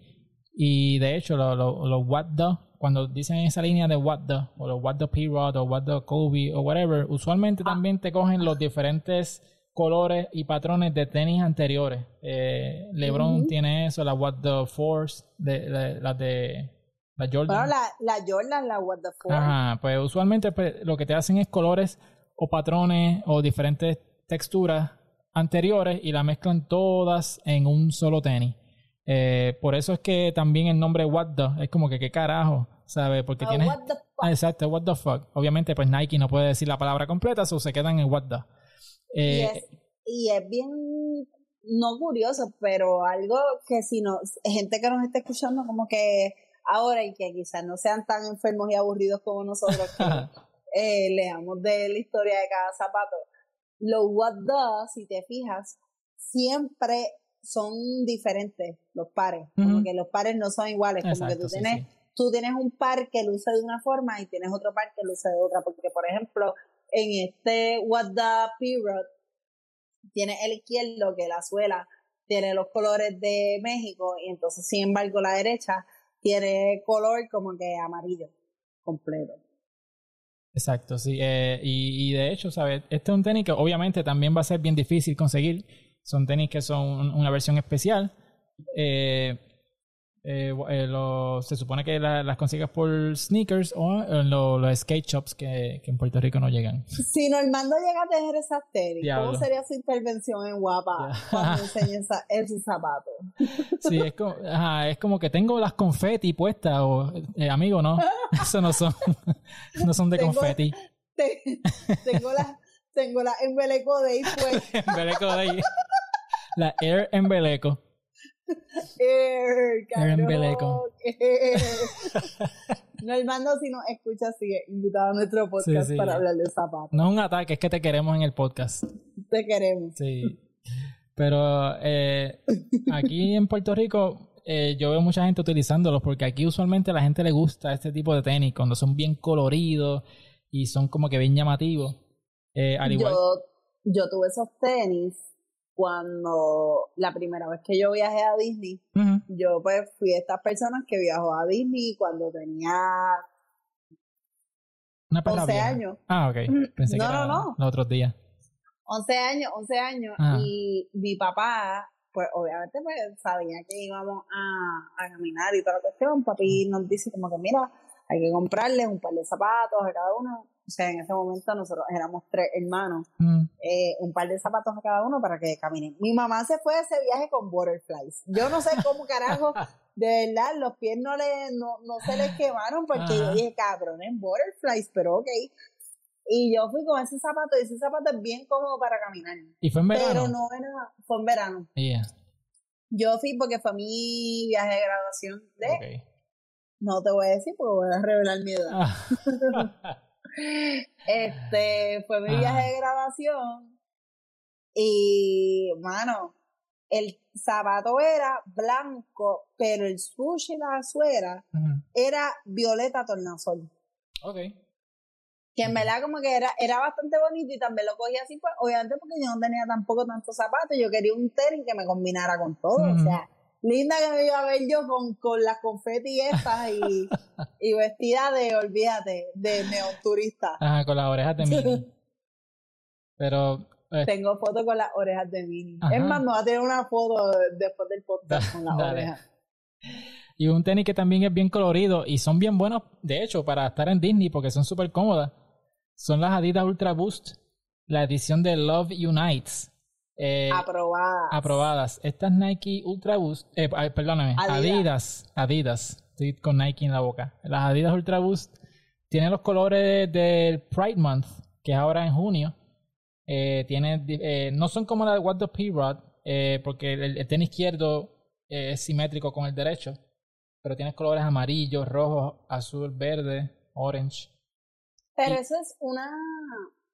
[0.53, 4.39] Y de hecho, los lo, lo What the, cuando dicen esa línea de What the,
[4.57, 7.71] o los What the P-Rod, o What the Kobe, o whatever, usualmente ah.
[7.71, 9.43] también te cogen los diferentes
[9.73, 12.03] colores y patrones de tenis anteriores.
[12.21, 15.69] Eh, LeBron tiene eso, la What the Force, de,
[16.01, 16.71] la de
[17.17, 17.69] la Jordan.
[17.69, 19.37] la, la, Jordan, la What the Force.
[19.37, 21.99] Ajá, pues usualmente pues, lo que te hacen es colores
[22.35, 24.91] o patrones o diferentes texturas
[25.33, 28.55] anteriores y la mezclan todas en un solo tenis.
[29.05, 32.67] Eh, por eso es que también el nombre What the es como que qué carajo,
[32.85, 33.23] ¿sabes?
[33.23, 33.67] Porque tiene.
[33.67, 34.29] What the fuck.
[34.29, 35.27] exacto, What the fuck.
[35.33, 38.35] Obviamente, pues Nike no puede decir la palabra completa, o se quedan en What the.
[39.17, 39.63] Eh,
[40.05, 40.69] y, es, bien,
[41.63, 46.33] no curioso, pero algo que si no, gente que nos está escuchando como que
[46.65, 50.03] ahora y que quizás no sean tan enfermos y aburridos como nosotros que
[50.75, 53.15] eh, leamos de la historia de cada zapato.
[53.79, 55.79] Los what the, si te fijas,
[56.17, 57.11] siempre
[57.41, 57.73] son
[58.05, 62.31] diferentes los pares, como que los pares no son iguales, como que tú tienes, tú
[62.31, 65.35] tienes un par que luce de una forma y tienes otro par que luce de
[65.39, 66.53] otra, porque por ejemplo,
[66.91, 69.05] en este What the Period
[70.13, 71.87] tiene el izquierdo que la suela
[72.27, 75.85] tiene los colores de México y entonces sin embargo la derecha
[76.21, 78.29] tiene color como que amarillo
[78.83, 79.33] completo.
[80.55, 81.17] Exacto, sí.
[81.19, 82.83] Eh, y, de hecho, ¿sabes?
[82.89, 85.65] Este es un tenis que obviamente también va a ser bien difícil conseguir.
[86.01, 88.13] Son tenis que son una versión especial.
[88.75, 89.37] Eh,
[90.27, 95.35] eh, eh, lo, se supone que las consigues por sneakers o en los skate shops
[95.35, 96.83] que, que, en Puerto Rico no llegan.
[96.87, 101.99] Si Normando llega a tener esas tenis, ¿cómo sería su intervención en Guapa cuando enseñe
[102.29, 103.13] esos zapatos?
[103.87, 104.35] Sí, es como,
[104.87, 107.99] es como que tengo las confeti puestas, o eh, amigo, no,
[108.31, 108.95] eso no son,
[109.85, 110.71] no son de confeti.
[112.03, 112.59] tengo la,
[112.93, 114.63] tengo la embeleco de ahí pues.
[114.73, 115.27] embeleco.
[116.57, 117.84] La Air Embeleco.
[118.99, 119.87] Air,
[120.19, 120.89] Embeleco.
[123.03, 126.89] Normando, si nos escucha, sigue invitado a nuestro podcast para hablar de zapatos.
[126.91, 128.83] No es un ataque, es que te queremos en el podcast.
[129.29, 129.95] Te queremos.
[129.95, 130.39] Sí.
[131.15, 132.41] Pero eh,
[132.91, 137.01] aquí en Puerto Rico eh, yo veo mucha gente utilizándolos porque aquí usualmente a la
[137.01, 140.03] gente le gusta este tipo de tenis cuando son bien coloridos
[140.51, 141.95] y son como que bien llamativos.
[142.53, 143.13] Eh, al igual...
[143.13, 143.41] yo,
[143.85, 145.34] yo tuve esos tenis
[145.75, 148.81] cuando la primera vez que yo viajé a Disney,
[149.27, 152.71] yo pues fui de estas personas que viajó a Disney cuando tenía
[155.11, 155.97] Una 11 años.
[156.07, 156.73] Ah, ok.
[156.75, 157.55] Pensé no, que era no, no.
[157.57, 158.15] los otros días.
[158.85, 160.15] 11 años, 11 años.
[160.17, 160.37] Ah.
[160.39, 165.81] Y mi papá, pues obviamente pues sabía que íbamos a, a caminar y toda la
[165.81, 166.23] cuestión.
[166.23, 167.69] Papi nos dice como que mira,
[168.07, 171.53] hay que comprarle un par de zapatos a cada uno o sea, en ese momento
[171.53, 173.43] nosotros éramos tres hermanos, mm.
[173.61, 175.95] eh, un par de zapatos a cada uno para que caminen.
[175.99, 178.23] Mi mamá se fue a ese viaje con butterflies.
[178.25, 179.53] Yo no sé cómo carajo
[179.95, 184.01] de verdad, los pies no, le, no, no se les quemaron porque yo dije, cabrón,
[184.01, 185.27] en butterflies, pero ok.
[186.27, 189.37] Y yo fui con ese zapato y ese zapato es bien cómodo para caminar.
[189.59, 190.07] ¿Y fue en verano?
[190.09, 191.67] Pero no era, fue en verano.
[192.89, 196.03] Yo fui porque fue mi viaje de graduación de...
[196.79, 198.71] No te voy a decir porque voy a revelar mi edad.
[198.73, 200.01] Ah.
[201.07, 203.75] este, fue mi viaje de graduación
[204.73, 206.35] y, mano,
[206.89, 211.45] el zapato era blanco, pero el y la suera
[211.93, 213.69] era violeta tornasol.
[214.23, 214.35] Ok.
[215.55, 218.53] Que en verdad como que era, era bastante bonito y también lo cogí así, pues
[218.59, 222.37] obviamente porque yo no tenía tampoco tantos zapatos, yo quería un tenis que me combinara
[222.37, 223.29] con todo, o sea,
[223.65, 227.09] linda que me iba a ver yo con, con las confeti estas y,
[227.59, 230.57] y vestida de, olvídate, de neoturista.
[230.59, 231.85] Ajá, con las orejas de mini.
[233.17, 235.79] Pero eh, Tengo foto con las orejas de Minnie.
[235.91, 239.31] Es más, me voy a tener una foto después del podcast con las orejas.
[240.37, 243.67] Y un tenis que también es bien colorido y son bien buenos, de hecho, para
[243.67, 245.31] estar en Disney porque son súper cómodas.
[245.95, 247.37] Son las Adidas Ultra Boost,
[247.87, 249.71] la edición de Love Unites.
[250.17, 251.29] Eh, aprobadas.
[251.31, 251.99] Aprobadas.
[252.03, 255.25] Estas Nike Ultra Boost, eh, perdóname, Adidas.
[255.35, 256.03] Adidas.
[256.11, 257.33] Estoy con Nike en la boca.
[257.43, 258.57] Las Adidas Ultra Boost
[259.09, 261.27] tienen los colores del Pride Month,
[261.63, 262.55] que es ahora en junio.
[263.27, 265.97] Eh, tiene, eh, no son como la de What the P-Rod,
[266.63, 268.11] porque el, tenis izquierdo
[268.47, 269.93] es simétrico con el derecho,
[270.61, 274.29] pero tiene colores amarillos, rojos, azul, verde, orange.
[275.15, 276.09] Pero eso es una.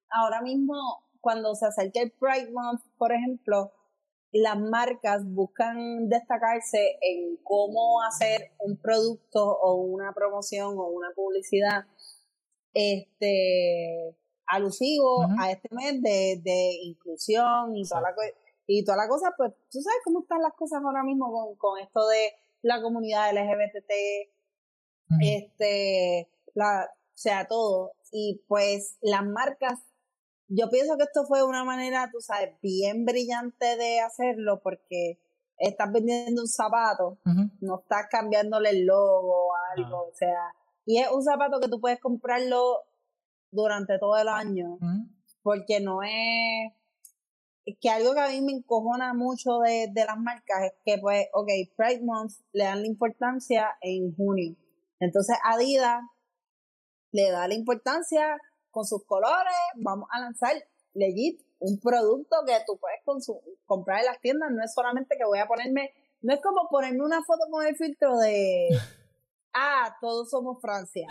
[0.09, 0.73] Ahora mismo,
[1.21, 3.71] cuando se acerca el Pride Month, por ejemplo,
[4.31, 11.85] las marcas buscan destacarse en cómo hacer un producto o una promoción o una publicidad
[12.73, 14.17] este
[14.47, 18.15] alusivo a este mes de, de inclusión y toda, la,
[18.67, 21.79] y toda la cosa, pues tú sabes cómo están las cosas ahora mismo con, con
[21.79, 23.91] esto de la comunidad LGBT,
[25.21, 27.93] este, la, o sea, todo.
[28.11, 29.79] Y pues las marcas,
[30.53, 35.17] yo pienso que esto fue una manera, tú sabes, bien brillante de hacerlo porque
[35.57, 37.19] estás vendiendo un zapato,
[37.61, 40.53] no estás cambiándole el logo o algo, o sea,
[40.85, 42.79] y es un zapato que tú puedes comprarlo
[43.51, 44.77] durante todo el año,
[45.41, 46.73] porque no es,
[47.79, 51.27] que algo que a mí me encojona mucho de, de las marcas es que pues,
[51.33, 51.47] ok,
[51.77, 54.57] Pride Month le dan la importancia en junio,
[54.99, 56.01] entonces Adidas
[57.13, 58.37] le da la importancia
[58.71, 60.55] con sus colores, vamos a lanzar
[60.93, 62.99] legit un producto que tú puedes
[63.65, 67.03] comprar en las tiendas, no es solamente que voy a ponerme, no es como ponerme
[67.03, 68.69] una foto con el filtro de
[69.53, 71.07] ah, todos somos Francia.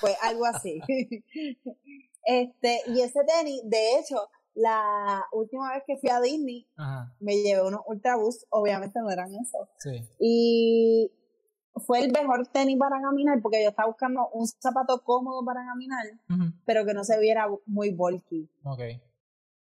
[0.00, 0.80] Pues algo así.
[2.24, 6.66] este, y ese tenis, de hecho, la última vez que fui a Disney,
[7.20, 9.68] me llevé unos Ultraboost, obviamente no eran esos.
[9.78, 10.08] Sí.
[10.18, 11.12] Y
[11.74, 16.04] fue el mejor tenis para caminar porque yo estaba buscando un zapato cómodo para caminar,
[16.64, 18.48] pero que no se viera muy bulky.
[18.64, 18.80] Ok.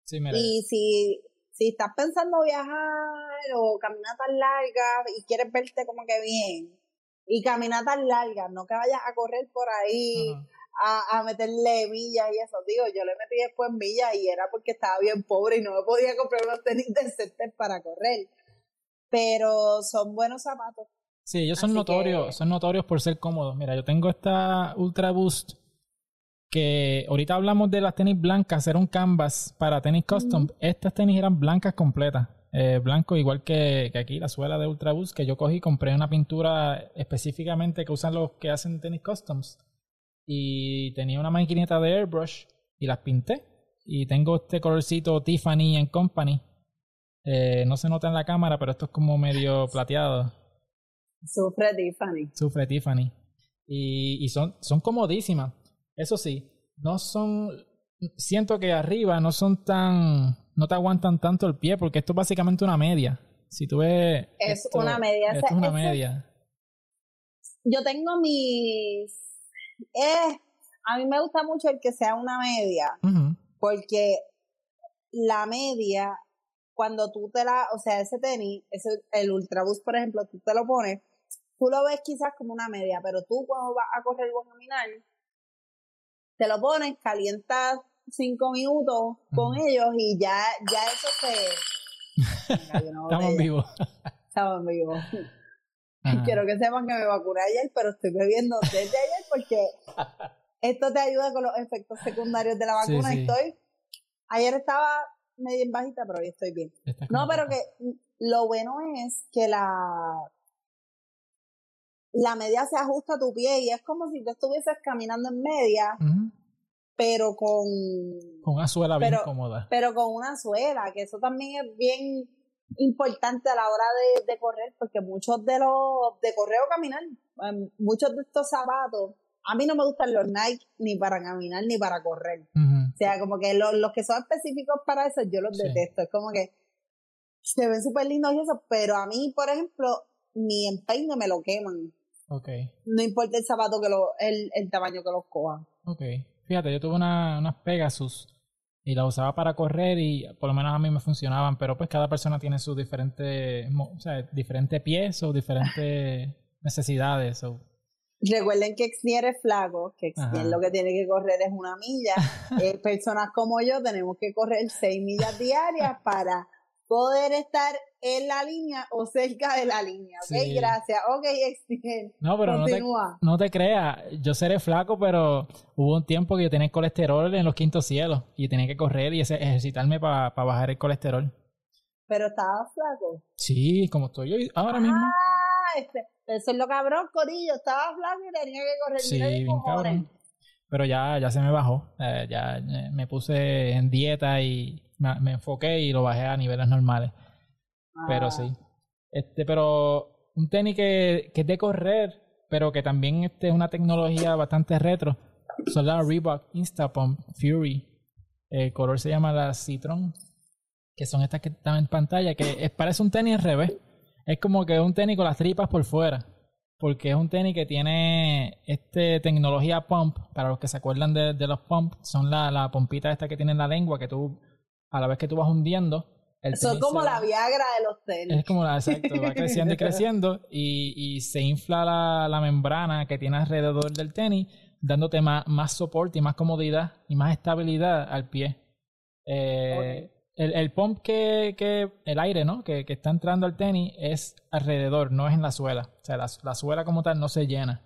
[0.05, 0.37] Sí, mira.
[0.37, 6.21] Y si, si estás pensando viajar o caminar tan larga y quieres verte como que
[6.21, 6.79] bien,
[7.27, 10.35] y caminatas largas, no que vayas a correr por ahí
[10.83, 12.57] a, a, meterle millas y eso.
[12.67, 15.83] Digo, yo le metí después millas y era porque estaba bien pobre y no me
[15.85, 18.29] podía comprar unos tenis decentes para correr.
[19.09, 20.89] Pero son buenos zapatos.
[21.25, 23.57] Sí, ellos son notorios, son notorios por ser cómodos.
[23.57, 25.55] Mira, yo tengo esta Ultra Boost
[26.51, 30.49] que ahorita hablamos de las tenis blancas, era un canvas para tenis custom.
[30.61, 32.29] Estas tenis eran blancas completas.
[32.55, 36.91] Eh, blanco, igual que, aquí la suela de Ultraboost que yo cogí, compré una pintura
[36.95, 39.59] específicamente que usan los que hacen tenis customs
[40.27, 42.45] y tenía una maquinita de airbrush
[42.79, 43.47] y las pinté
[43.87, 46.43] y tengo este colorcito Tiffany en Company.
[47.25, 50.31] Eh, no se nota en la cámara, pero esto es como medio plateado.
[51.25, 52.31] Sufre Tiffany.
[52.35, 53.13] Sufre Tiffany.
[53.67, 55.53] Y, y son, son comodísimas.
[55.97, 57.51] Eso sí, no son.
[58.17, 62.17] Siento que arriba no son tan no te aguantan tanto el pie porque esto es
[62.17, 63.21] básicamente una media.
[63.49, 64.29] Si tú ves...
[64.39, 65.33] Es una media.
[65.33, 66.27] es una media.
[67.65, 69.13] Yo tengo mis...
[69.95, 70.39] Eh,
[70.87, 72.99] a mí me gusta mucho el que sea una media
[73.59, 74.19] porque
[75.13, 76.19] la media,
[76.75, 77.67] cuando tú te la...
[77.75, 81.01] O sea, ese tenis, ese, el Ultraboost, por ejemplo, tú te lo pones,
[81.63, 84.89] tú lo ves quizás como una media, pero tú cuando vas a correr o caminar,
[86.37, 87.79] te lo pones, calientas
[88.11, 92.53] cinco minutos con ellos y ya, ya eso se...
[92.53, 93.65] Estamos vivos.
[94.27, 94.99] Estamos vivos.
[96.25, 99.65] Quiero que sepan que me vacuné ayer, pero estoy bebiendo desde ayer porque
[100.63, 103.15] esto te ayuda con los efectos secundarios de la vacuna.
[103.15, 103.57] Estoy,
[104.27, 104.99] ayer estaba
[105.37, 106.73] medio en bajita, pero hoy estoy bien.
[107.09, 107.63] No, pero que
[108.19, 110.29] lo bueno es que la
[112.13, 115.43] la media se ajusta a tu pie y es como si tú estuvieses caminando en
[115.43, 115.97] media,
[116.97, 117.67] pero con...
[118.43, 119.67] Con una suela bien cómoda.
[119.71, 122.29] Pero con una suela, que eso también es bien
[122.79, 123.85] importante a la hora
[124.27, 129.15] de, correr, porque muchos de los, de correr o caminar, em, muchos de estos zapatos,
[129.45, 132.47] a mí no me gustan los Nike ni para caminar ni para correr.
[132.55, 136.03] O sea, como que los, los que son específicos para eso, yo los detesto.
[136.03, 136.55] Es como que
[137.41, 140.05] se ven súper lindos y eso, pero a mí, por ejemplo,
[140.35, 141.93] mi empeine me lo queman.
[142.33, 142.49] Ok.
[142.87, 145.67] No importa el zapato que lo, el, el tamaño que los coja.
[145.85, 146.03] Ok.
[146.45, 148.27] Fíjate, yo tuve una, unas Pegasus
[148.85, 151.91] y las usaba para correr y por lo menos a mí me funcionaban, pero pues
[151.91, 156.31] cada persona tiene sus diferentes, o sea, diferentes pies o diferentes
[156.63, 157.45] necesidades.
[157.45, 157.61] O...
[158.21, 162.15] Recuerden que Xnier es flaco, que Xnier lo que tiene que correr es una milla.
[162.63, 166.49] Eh, personas como yo tenemos que correr seis millas diarias para
[166.87, 170.19] poder estar en la línea o cerca de la línea.
[170.23, 170.99] Ok, gracias.
[171.09, 171.25] Ok,
[172.21, 172.83] No, pero no te,
[173.21, 175.47] no te, creas, yo seré flaco, pero
[175.77, 179.15] hubo un tiempo que yo tenía colesterol en los quintos cielos y tenía que correr
[179.15, 181.33] y ejercitarme para bajar el colesterol.
[182.09, 183.23] Pero estaba flaco.
[183.37, 184.97] Sí, como estoy yo ahora mismo.
[184.97, 187.55] Ah, este, eso es lo cabrón, Corillo.
[187.55, 189.01] Estaba flaco y tenía que correr.
[189.01, 190.09] Sí, bien cabrón.
[190.69, 191.87] Pero ya, ya se me bajó.
[191.99, 196.67] Eh, ya eh, me puse en dieta y me, enfoqué y lo bajé a niveles
[196.67, 197.13] normales.
[198.09, 198.45] Pero sí.
[198.45, 198.69] Ah.
[199.11, 203.69] Este, pero un tenis que, que es de correr, pero que también este, es una
[203.69, 205.17] tecnología bastante retro,
[205.67, 207.89] son las Reebok Instapump Fury.
[208.51, 210.13] El color se llama la Citron,
[210.97, 213.73] que son estas que están en pantalla, que es, parece un tenis al revés.
[214.27, 216.27] Es como que un tenis con las tripas por fuera.
[216.79, 220.19] Porque es un tenis que tiene este tecnología pump.
[220.35, 223.37] Para los que se acuerdan de, de los pump, son la, la pompita esta que
[223.37, 224.39] tiene en la lengua que tú
[224.91, 226.07] a la vez que tú vas hundiendo.
[226.55, 228.39] Son como la Viagra de los tenis.
[228.39, 233.07] Es como la, exacto, va creciendo y creciendo y, y se infla la, la, membrana
[233.07, 234.49] que tiene alrededor del tenis,
[234.81, 238.57] dándote más, más soporte y más comodidad y más estabilidad al pie.
[239.25, 242.65] Eh, el, el pump que, que, el aire, ¿no?
[242.65, 245.91] Que, que, está entrando al tenis es alrededor, no es en la suela.
[246.03, 247.83] O sea, la, la suela como tal no se llena.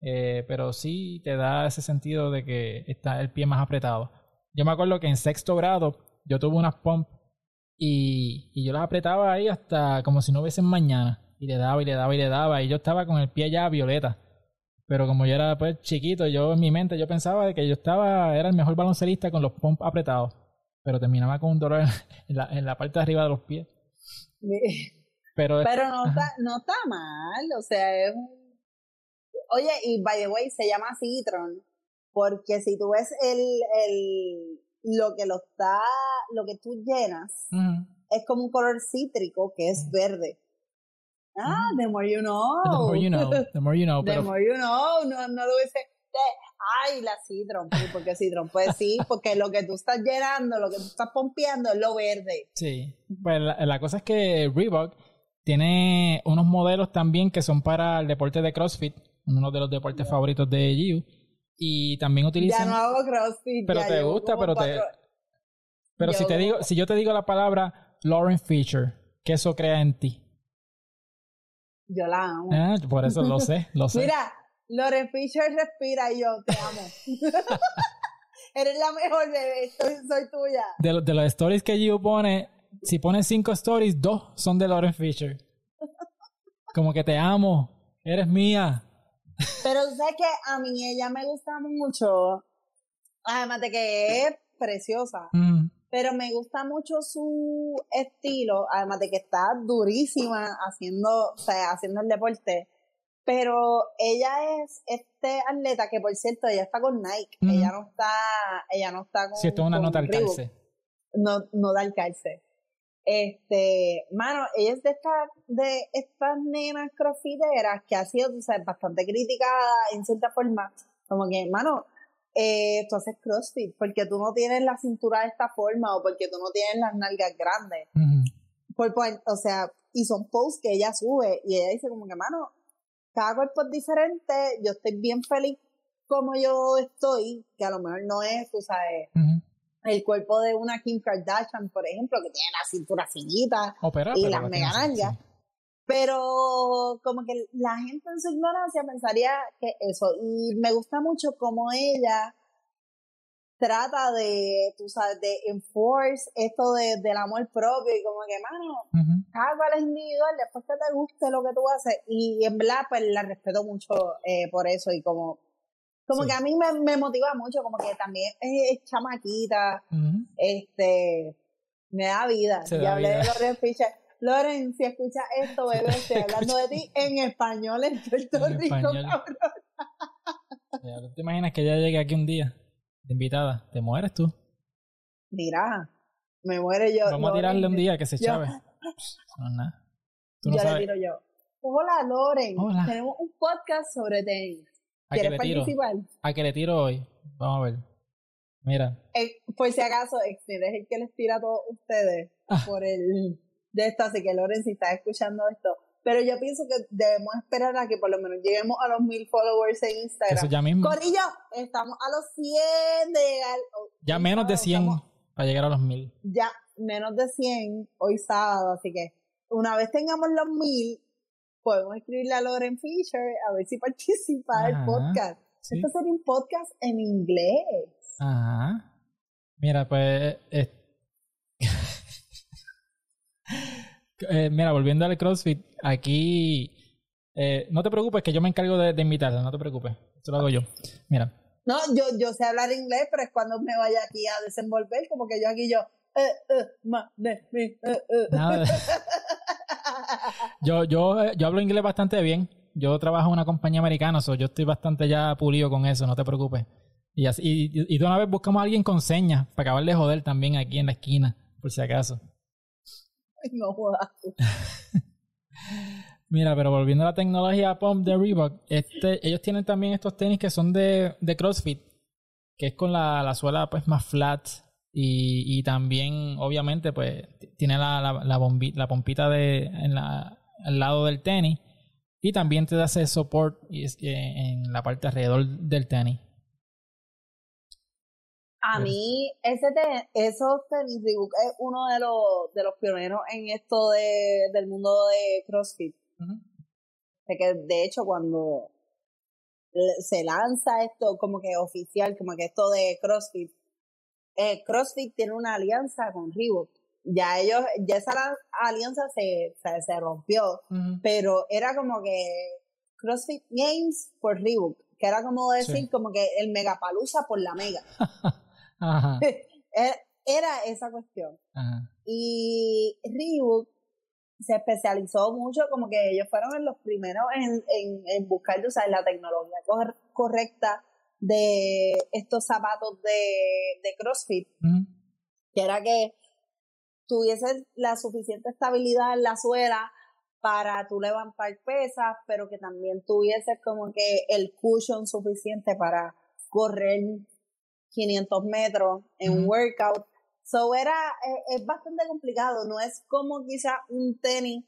[0.00, 4.10] Eh, pero sí te da ese sentido de que está el pie más apretado.
[4.52, 7.08] Yo me acuerdo que en sexto grado yo tuve unas pump
[7.84, 11.20] y, y, yo las apretaba ahí hasta como si no hubiesen mañana.
[11.40, 12.62] Y le daba y le daba y le daba.
[12.62, 14.18] Y yo estaba con el pie ya violeta.
[14.86, 17.72] Pero como yo era pues chiquito, yo en mi mente yo pensaba de que yo
[17.72, 20.32] estaba, era el mejor baloncelista con los pump apretados.
[20.84, 21.80] Pero terminaba con un dolor
[22.28, 23.66] en la, en la parte de arriba de los pies.
[25.34, 28.28] Pero, Pero no, está, no está mal, o sea, es un...
[29.48, 31.64] Oye, y by the way, se llama Citron,
[32.12, 33.38] porque si tú ves el,
[33.88, 35.80] el, lo que lo está,
[36.34, 37.48] lo que tú llenas
[38.10, 40.38] es como un color cítrico que es verde.
[41.36, 42.62] Ah, the more you know.
[42.64, 43.30] The more you know.
[43.30, 44.02] The more you know.
[44.04, 45.04] the more you know.
[45.04, 45.78] No, no lo dice.
[46.84, 47.70] Ay, la citron.
[47.92, 48.48] porque citron?
[48.48, 51.94] Pues sí, porque lo que tú estás llenando, lo que tú estás pompeando es lo
[51.94, 52.50] verde.
[52.54, 52.94] Sí.
[53.22, 54.94] Pues la, la cosa es que Reebok
[55.42, 58.94] tiene unos modelos también que son para el deporte de CrossFit,
[59.26, 61.04] uno de los deportes favoritos de Giu
[61.56, 62.66] y también utilizan...
[62.66, 63.66] Ya no hago CrossFit.
[63.66, 64.80] Pero te gusta, pero te...
[65.96, 68.94] Pero si te digo, si yo te digo la palabra Lauren Fisher,
[69.24, 70.20] ¿qué eso crea en ti?
[71.86, 72.50] Yo la amo.
[72.52, 74.00] Ah, por eso lo sé, lo sé.
[74.00, 74.32] Mira,
[74.68, 76.80] Lauren Fisher respira y yo te amo.
[78.54, 80.64] Eres la mejor bebé, soy, soy tuya.
[80.78, 82.48] De, de los stories que Gio pone,
[82.82, 85.38] si pones cinco stories, dos son de Lauren Fisher.
[86.74, 88.82] Como que te amo, eres mía.
[89.62, 92.44] Pero sé que a mí ella me gusta mucho,
[93.24, 95.28] además de que es preciosa,
[95.90, 102.00] pero me gusta mucho su estilo, además de que está durísima haciendo, o sea, haciendo
[102.00, 102.68] el deporte.
[103.24, 108.10] Pero ella es este atleta que por cierto ella está con Nike, ella no está,
[108.70, 109.38] ella no está con.
[109.38, 110.50] Si esto es una nota al calce.
[111.14, 112.42] No, no da el calce.
[113.04, 118.64] Este, mano, ella es de estas, de estas nenas crofiteras que ha sido, tú sabes,
[118.64, 120.72] bastante criticada en cierta forma.
[121.08, 121.86] Como que, mano,
[122.34, 126.28] eh, tú haces CrossFit porque tú no tienes la cintura de esta forma o porque
[126.28, 127.88] tú no tienes las nalgas grandes.
[128.76, 128.94] por,
[129.26, 132.52] o sea, y son posts que ella sube y ella dice como que, mano,
[133.14, 134.32] cada cuerpo es diferente,
[134.64, 135.58] yo estoy bien feliz
[136.06, 139.08] como yo estoy, que a lo mejor no es, tú sabes,
[139.84, 143.74] el cuerpo de una Kim Kardashian, por ejemplo, que tiene la cintura finita
[144.14, 145.16] y las mega
[145.86, 150.14] Pero como que la gente en su ignorancia pensaría que eso.
[150.20, 152.34] Y me gusta mucho cómo ella
[153.62, 159.22] trata de, tú sabes, de enforce esto de, del amor propio y como que, mano,
[159.32, 162.80] cada cual es individual, después que te guste lo que tú haces, y en verdad,
[162.88, 165.38] pues la respeto mucho eh, por eso, y como,
[166.12, 169.82] como que a mí me, me, motiva mucho, como que también es, chamaquita,
[170.36, 171.34] este,
[171.90, 172.62] me da vida.
[172.64, 173.88] ya hablé de Loren Fischer.
[174.20, 179.32] Loren, si escuchas esto, bebé, estoy hablando de ti en español en Puerto Rico, cabrón.
[181.14, 182.54] ¿Te imaginas que ella llegue aquí un día
[183.02, 183.68] de invitada?
[183.72, 184.32] ¿Te mueres tú?
[185.30, 185.90] Mira,
[186.44, 187.06] me muere yo.
[187.10, 188.46] Vamos a tirarle un día que se chave.
[189.38, 189.82] No, nada.
[190.44, 191.20] No ya le tiro yo.
[191.62, 192.54] Hola, Loren.
[192.58, 192.84] Hola.
[192.86, 194.71] Tenemos un podcast sobre tenis.
[195.12, 195.94] ¿Quieres participar?
[196.22, 197.06] A que le tiro hoy.
[197.36, 197.78] Vamos a ver.
[198.64, 198.96] Mira.
[199.14, 202.62] Eh, por si acaso, Exnir es el que les tira a todos ustedes ah.
[202.66, 203.38] por el
[203.72, 205.76] de esto, así que Loren, si estás escuchando esto.
[206.04, 209.28] Pero yo pienso que debemos esperar a que por lo menos lleguemos a los mil
[209.28, 210.36] followers en Instagram.
[210.36, 210.88] Eso ya mismo.
[210.88, 211.20] Corillo,
[211.52, 213.58] estamos a los 100 de llegar.
[214.02, 214.88] Ya menos de 100
[215.34, 216.12] para llegar a los mil.
[216.22, 219.14] Ya menos de 100 hoy sábado, así que
[219.48, 221.00] una vez tengamos los mil,
[221.62, 225.40] podemos escribirle a Loren Fisher a ver si participa el podcast.
[225.70, 228.16] Esto sería un podcast en inglés.
[228.18, 228.92] Ajá.
[229.58, 230.36] Mira, pues.
[230.50, 230.70] Eh,
[234.28, 236.70] eh, mira, volviendo al CrossFit, aquí.
[237.34, 239.96] Eh, no te preocupes, que yo me encargo de, de invitarte, no te preocupes.
[240.16, 240.60] Esto lo hago yo.
[241.08, 241.32] Mira.
[241.64, 245.28] No, yo, yo sé hablar inglés, pero es cuando me vaya aquí a desenvolver, como
[245.28, 245.78] que yo aquí yo.
[250.60, 252.48] yo, yo, yo hablo inglés bastante bien.
[252.74, 256.16] Yo trabajo en una compañía americana, so yo estoy bastante ya pulido con eso, no
[256.16, 256.66] te preocupes.
[257.14, 260.22] Y, así, y, de una vez buscamos a alguien con señas para acabar de joder
[260.22, 262.20] también aquí en la esquina, por si acaso.
[263.52, 264.08] No jodas.
[266.28, 270.38] Mira, pero volviendo a la tecnología Pump de Reebok, este, ellos tienen también estos tenis
[270.38, 271.82] que son de, de CrossFit,
[272.56, 274.48] que es con la, la suela pues más flat
[274.92, 277.24] y, y también obviamente pues
[277.56, 278.38] tiene la, la, la,
[278.74, 281.58] la pompita de, en la, al lado del tenis
[282.20, 286.20] y también te da ese support en la parte alrededor del tenis.
[288.64, 289.66] A mí, ese
[290.14, 295.08] esos tenis Reebok es uno de los, de los pioneros en esto de, del mundo
[295.08, 295.96] de CrossFit.
[297.26, 298.70] de, que de hecho, cuando
[299.98, 303.50] se lanza esto como que oficial, como que esto de CrossFit,
[304.36, 306.70] eh, CrossFit tiene una alianza con Reebok.
[307.04, 308.12] Ya ellos, ya esa
[308.52, 310.60] alianza se, se, rompió,
[311.02, 312.24] pero era como que
[312.96, 317.82] CrossFit Games por Reebok, que era como decir como que el Megapalusa por la Mega.
[319.74, 319.94] Eh,
[320.26, 321.38] era esa cuestión.
[322.04, 323.68] Y Reebok
[324.38, 327.64] se especializó mucho, como que ellos fueron los primeros en,
[328.06, 329.56] en, buscar la tecnología
[330.12, 330.84] correcta
[331.22, 334.48] de estos zapatos de, de CrossFit,
[335.54, 336.14] que era que
[337.06, 339.92] tuviese la suficiente estabilidad en la suela
[340.40, 346.16] para tú levantar pesas, pero que también tuviese como que el cushion suficiente para
[346.48, 347.00] correr
[347.90, 350.04] 500 metros en un workout.
[350.42, 350.92] So era,
[351.24, 354.64] eh, es, bastante complicado, no es como quizás un tenis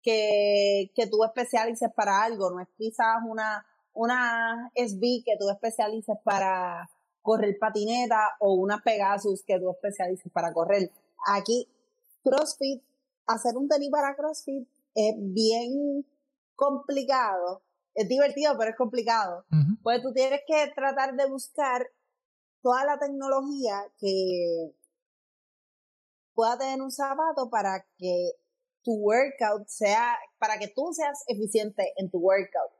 [0.00, 6.16] que, que tú especialices para algo, no es quizás una, una SB que tú especialices
[6.22, 6.88] para
[7.22, 10.90] correr patineta o una Pegasus que tú especialices para correr.
[11.26, 11.68] Aquí,
[12.22, 12.82] CrossFit,
[13.26, 16.06] hacer un tenis para CrossFit es bien
[16.54, 17.62] complicado.
[17.94, 19.44] Es divertido, pero es complicado.
[19.82, 21.86] Pues tú tienes que tratar de buscar
[22.62, 24.74] toda la tecnología que
[26.34, 28.32] pueda tener un zapato para que
[28.86, 32.70] tu workout sea, para que tú seas eficiente en tu workout.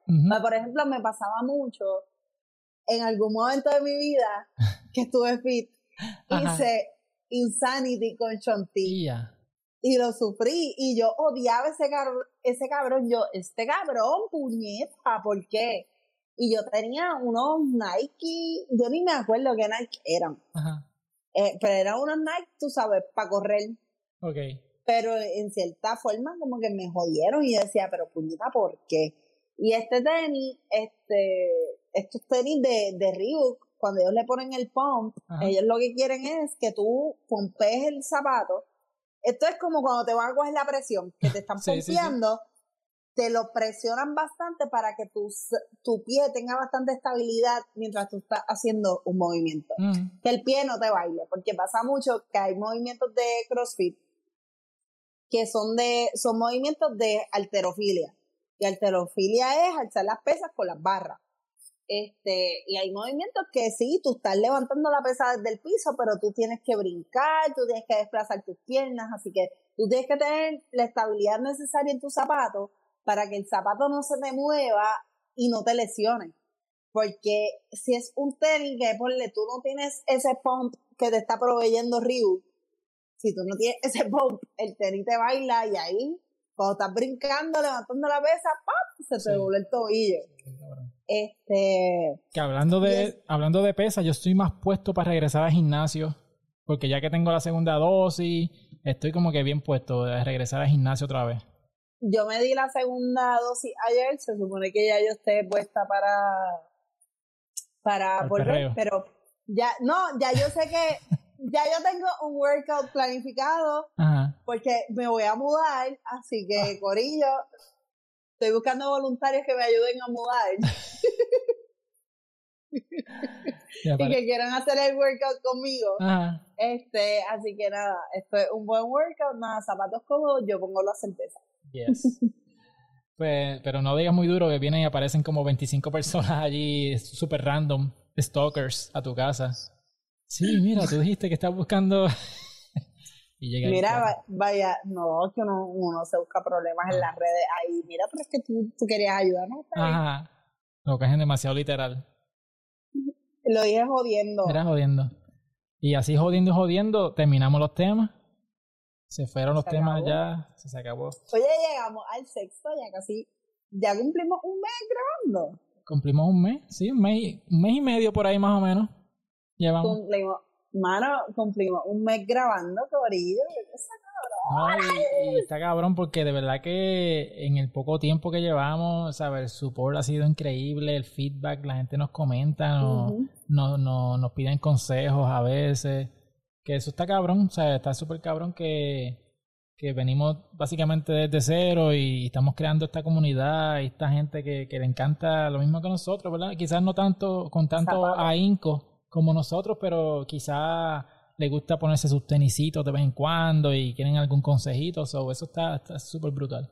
[0.41, 1.85] por ejemplo, me pasaba mucho
[2.87, 4.49] en algún momento de mi vida
[4.93, 5.71] que estuve fit,
[6.29, 6.91] hice
[7.29, 9.09] Insanity con Chonti.
[9.83, 11.91] Y lo sufrí y yo odiaba ese,
[12.45, 13.11] ese cabrón.
[13.11, 15.89] Yo, este cabrón, puñeta, ¿por qué?
[16.37, 20.39] y yo tenía unos Nike, yo ni me acuerdo qué Nike eran.
[20.53, 20.87] Ajá.
[21.35, 23.71] Eh, pero eran unos Nike, tú sabes, para correr.
[24.21, 24.37] Ok.
[24.87, 29.15] Pero en cierta forma como que me jodieron y yo decía, pero puñeta, ¿por qué?
[29.59, 31.51] Y este tenis, este,
[31.93, 36.25] estos tenis de, de Reebok, cuando ellos le ponen el pump, ellos lo que quieren
[36.25, 38.65] es que tú pompes el zapato.
[39.23, 41.83] Esto es como cuando te van a coger la presión, que te están sí,
[43.17, 45.33] te lo presionan bastante para que tu,
[45.83, 49.75] tu pie tenga bastante estabilidad mientras tú estás haciendo un movimiento.
[49.79, 50.21] Mm.
[50.23, 53.99] Que el pie no te baile, porque pasa mucho que hay movimientos de CrossFit
[55.31, 58.17] que son de son movimientos de alterofilia.
[58.59, 61.19] Y alterofilia es alzar las pesas con las barras.
[61.89, 66.19] Este, y hay movimientos que sí, tú estás levantando la pesa desde el piso, pero
[66.21, 70.17] tú tienes que brincar, tú tienes que desplazar tus piernas, así que tú tienes que
[70.17, 72.73] tener la estabilidad necesaria en tu zapato
[73.05, 74.85] para que el zapato no se te mueva
[75.37, 76.35] y no te lesione.
[76.91, 81.39] Porque si es un tenis que ponle, tú no tienes ese pump que te está
[81.39, 82.43] proveyendo Ryu,
[83.17, 86.21] si tú no tienes ese pump, el tenis te baila y ahí,
[86.55, 88.87] cuando estás brincando, levantando la pesa, ¡pap!
[89.09, 90.19] se te vuelve el tobillo.
[91.07, 92.21] Este.
[92.33, 96.17] Que hablando de, hablando de pesa, yo estoy más puesto para regresar al gimnasio.
[96.65, 98.51] Porque ya que tengo la segunda dosis,
[98.83, 101.43] estoy como que bien puesto de regresar al gimnasio otra vez.
[102.01, 106.13] Yo me di la segunda dosis ayer, se supone que ya yo esté puesta para
[107.83, 109.05] para volver, pero
[109.47, 113.89] ya no, ya yo sé que ya yo tengo un workout planificado
[114.45, 116.81] porque me voy a mudar, así que ah.
[116.81, 117.27] Corillo,
[118.33, 120.57] estoy buscando voluntarios que me ayuden a mudar.
[123.83, 125.97] y que quieran hacer el workout conmigo.
[126.57, 130.95] Este, así que nada, esto es un buen workout, nada, zapatos cómodos, yo pongo la
[130.95, 131.41] certeza.
[131.73, 132.21] Yes.
[133.17, 137.45] pues, pero no digas muy duro que vienen y aparecen como 25 personas allí, super
[137.45, 139.53] random, stalkers a tu casa.
[140.27, 142.07] Sí, mira, tú dijiste que estás buscando
[143.41, 147.07] mira, vaya, no, que uno, uno, se busca problemas en ah.
[147.07, 147.83] las redes ahí.
[147.87, 149.67] Mira, pero es que tú, tú querías ayudarnos.
[149.75, 150.31] Ajá.
[150.85, 152.07] Lo que es demasiado literal.
[153.45, 154.49] Lo dije jodiendo.
[154.49, 155.11] Era jodiendo.
[155.81, 158.11] Y así jodiendo y jodiendo, terminamos los temas.
[159.09, 161.11] Se fueron los temas ya, se, acabó.
[161.33, 163.29] Oye, llegamos al sexto, ya casi,
[163.71, 165.61] ya cumplimos un mes grabando.
[165.87, 168.91] Cumplimos un mes, sí, un mes, un mes y medio por ahí más o menos.
[169.59, 169.99] Llevamos.
[169.99, 170.37] Cumplimos
[170.77, 173.41] Mano, cumplimos un mes grabando, Corillo.
[174.51, 174.69] No,
[175.33, 179.43] y, está cabrón porque de verdad que en el poco tiempo que llevamos, ¿sabes?
[179.43, 185.29] El support ha sido increíble, el feedback, la gente nos comenta, nos, nos piden consejos
[185.29, 186.09] a veces,
[186.63, 189.19] que eso está cabrón, o sea, está súper cabrón que,
[189.77, 194.79] que venimos básicamente desde cero y estamos creando esta comunidad y esta gente que, que
[194.79, 196.57] le encanta lo mismo que nosotros, ¿verdad?
[196.57, 201.07] Quizás no tanto con tanto ahínco como nosotros, pero quizá
[201.39, 205.05] le gusta ponerse sus tenisitos de vez en cuando y quieren algún consejito.
[205.05, 206.71] eso está súper brutal.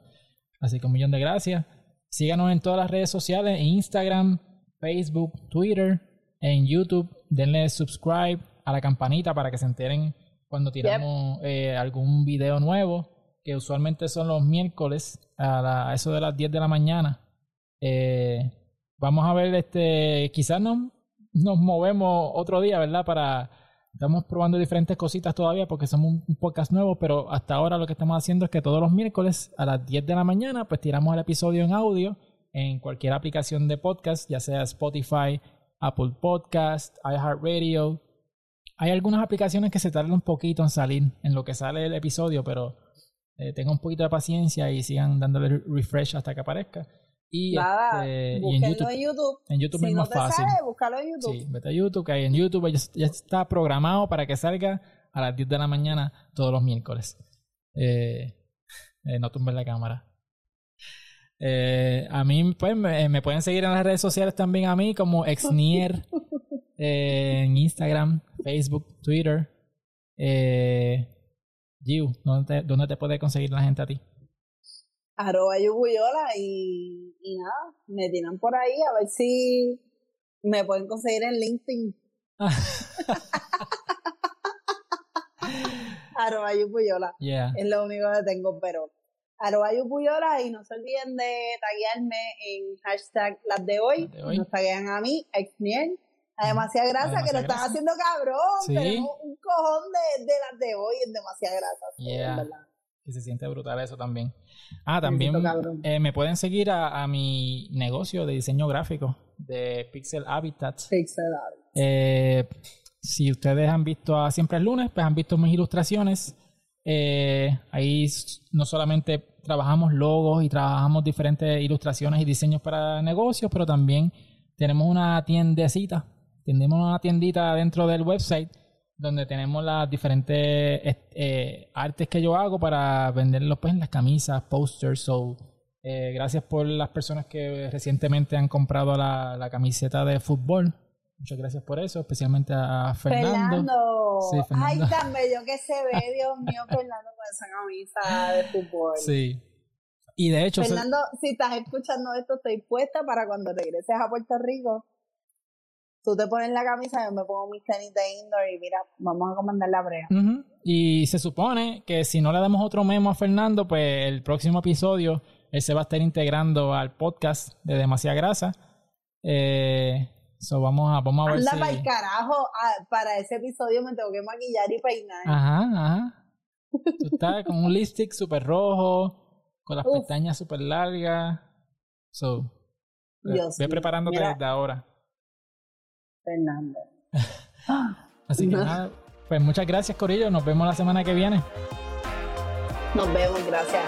[0.61, 1.65] Así que un millón de gracias.
[2.11, 4.41] Síganos en todas las redes sociales, Instagram,
[4.79, 6.03] Facebook, Twitter,
[6.43, 7.09] en YouTube.
[7.31, 10.15] Denle subscribe a la campanita para que se enteren
[10.47, 13.09] cuando tiramos eh, algún video nuevo,
[13.43, 17.21] que usualmente son los miércoles a, eso de las 10 de la mañana.
[17.81, 18.53] Eh,
[18.99, 20.93] vamos a ver, este, quizás no,
[21.35, 23.05] nos movemos otro día, ¿verdad?
[23.05, 23.51] Para
[23.93, 27.93] estamos probando diferentes cositas todavía porque somos un podcast nuevo, pero hasta ahora lo que
[27.93, 31.13] estamos haciendo es que todos los miércoles a las 10 de la mañana pues tiramos
[31.15, 32.17] el episodio en audio
[32.53, 35.41] en cualquier aplicación de podcast, ya sea Spotify,
[35.81, 38.01] Apple Podcast, iHeartRadio.
[38.77, 41.95] Hay algunas aplicaciones que se tardan un poquito en salir en lo que sale el
[41.95, 42.77] episodio, pero
[43.37, 46.87] eh, tengan un poquito de paciencia y sigan dándole refresh hasta que aparezca.
[47.31, 48.91] Y, este, en YouTube.
[48.91, 49.41] en YouTube.
[49.49, 50.45] En YouTube es más fácil.
[50.65, 51.33] búscalo en YouTube.
[51.33, 54.81] Sí, vete a YouTube, que hay en YouTube ya, está programado para que salga
[55.13, 57.19] a las 10 de la mañana todos los miércoles.
[57.75, 58.35] Eh,
[59.05, 60.07] eh, no tumbe la cámara.
[61.41, 65.27] Eh, a mí, pues, me, pueden seguir en las redes sociales también a mí como
[65.27, 66.07] Exnier
[66.79, 69.51] en Instagram, Facebook, Twitter.
[70.17, 71.09] Eh,
[71.83, 74.01] Giu, ¿dónde ¿dónde te puede conseguir la gente a ti?
[75.17, 79.81] Arroba yubuyola y, y nada, me tiran por ahí a ver si
[80.43, 81.95] me pueden conseguir en LinkedIn.
[86.17, 87.15] arroba yubuyola.
[87.57, 88.91] Es lo único que tengo, pero
[89.39, 94.11] arroba yubuyola y no se olviden de taguearme en hashtag las de hoy.
[94.37, 95.99] Nos taguean a mí, a Exniel.
[96.37, 98.59] A demasiada grasa que lo están haciendo cabrón.
[98.67, 101.87] Tenemos un cojón de, de las de hoy en demasiada grasa.
[103.05, 104.33] Que se siente brutal eso también.
[104.87, 105.35] Ah, también
[105.83, 110.89] eh, me pueden seguir a, mi negocio de diseño gráfico de Pixel Habitats.
[110.89, 111.71] Pixel Habitats.
[111.75, 112.49] Eh,
[113.01, 116.35] si ustedes han visto a Siempre el lunes, pues han visto mis ilustraciones.
[116.83, 118.07] Eh, ahí
[118.53, 124.13] no solamente trabajamos logos y trabajamos diferentes ilustraciones y diseños para negocios, pero también
[124.57, 126.07] tenemos una tiendecita,
[126.45, 128.51] tenemos una tiendita dentro del website
[128.97, 134.43] donde tenemos las diferentes eh, artes que yo hago para venderlos pues, en las camisas,
[134.43, 135.01] posters.
[135.01, 135.37] So,
[135.83, 140.73] eh, gracias por las personas que recientemente han comprado la, la, camiseta de fútbol.
[141.19, 143.57] Muchas gracias por eso, especialmente a Fernando.
[143.57, 144.19] Fernando.
[144.31, 148.97] Sí, Ay, tan bello que se ve, Dios mío, Fernando con esa camisa de fútbol.
[148.99, 149.43] Sí.
[150.17, 150.63] Y de hecho...
[150.63, 154.87] Fernando, si estás escuchando esto, estoy puesta para cuando regreses a Puerto Rico
[156.05, 159.33] tú te pones la camisa, yo me pongo mis tenis de indoor y mira, vamos
[159.33, 160.07] a comandar la brea.
[160.63, 164.59] Y se supone que si no le damos otro memo a Fernando, pues el próximo
[164.59, 168.53] episodio él se va a estar integrando al podcast de Demasiada Grasa.
[169.23, 173.83] Eh, so vamos a, vamos a ver Anda para el carajo, ah, para ese episodio
[173.83, 175.23] me tengo que maquillar y peinar.
[175.27, 176.25] Ajá, ajá.
[176.71, 181.41] Tú estás con un lipstick súper rojo, con las pestañas súper largas.
[182.11, 182.51] So,
[183.23, 184.85] ve preparándote desde ahora.
[186.25, 186.79] Fernando.
[188.29, 188.91] Así que nada,
[189.29, 190.31] pues muchas gracias, Corillo.
[190.31, 191.43] Nos vemos la semana que viene.
[192.95, 193.83] Nos vemos, gracias.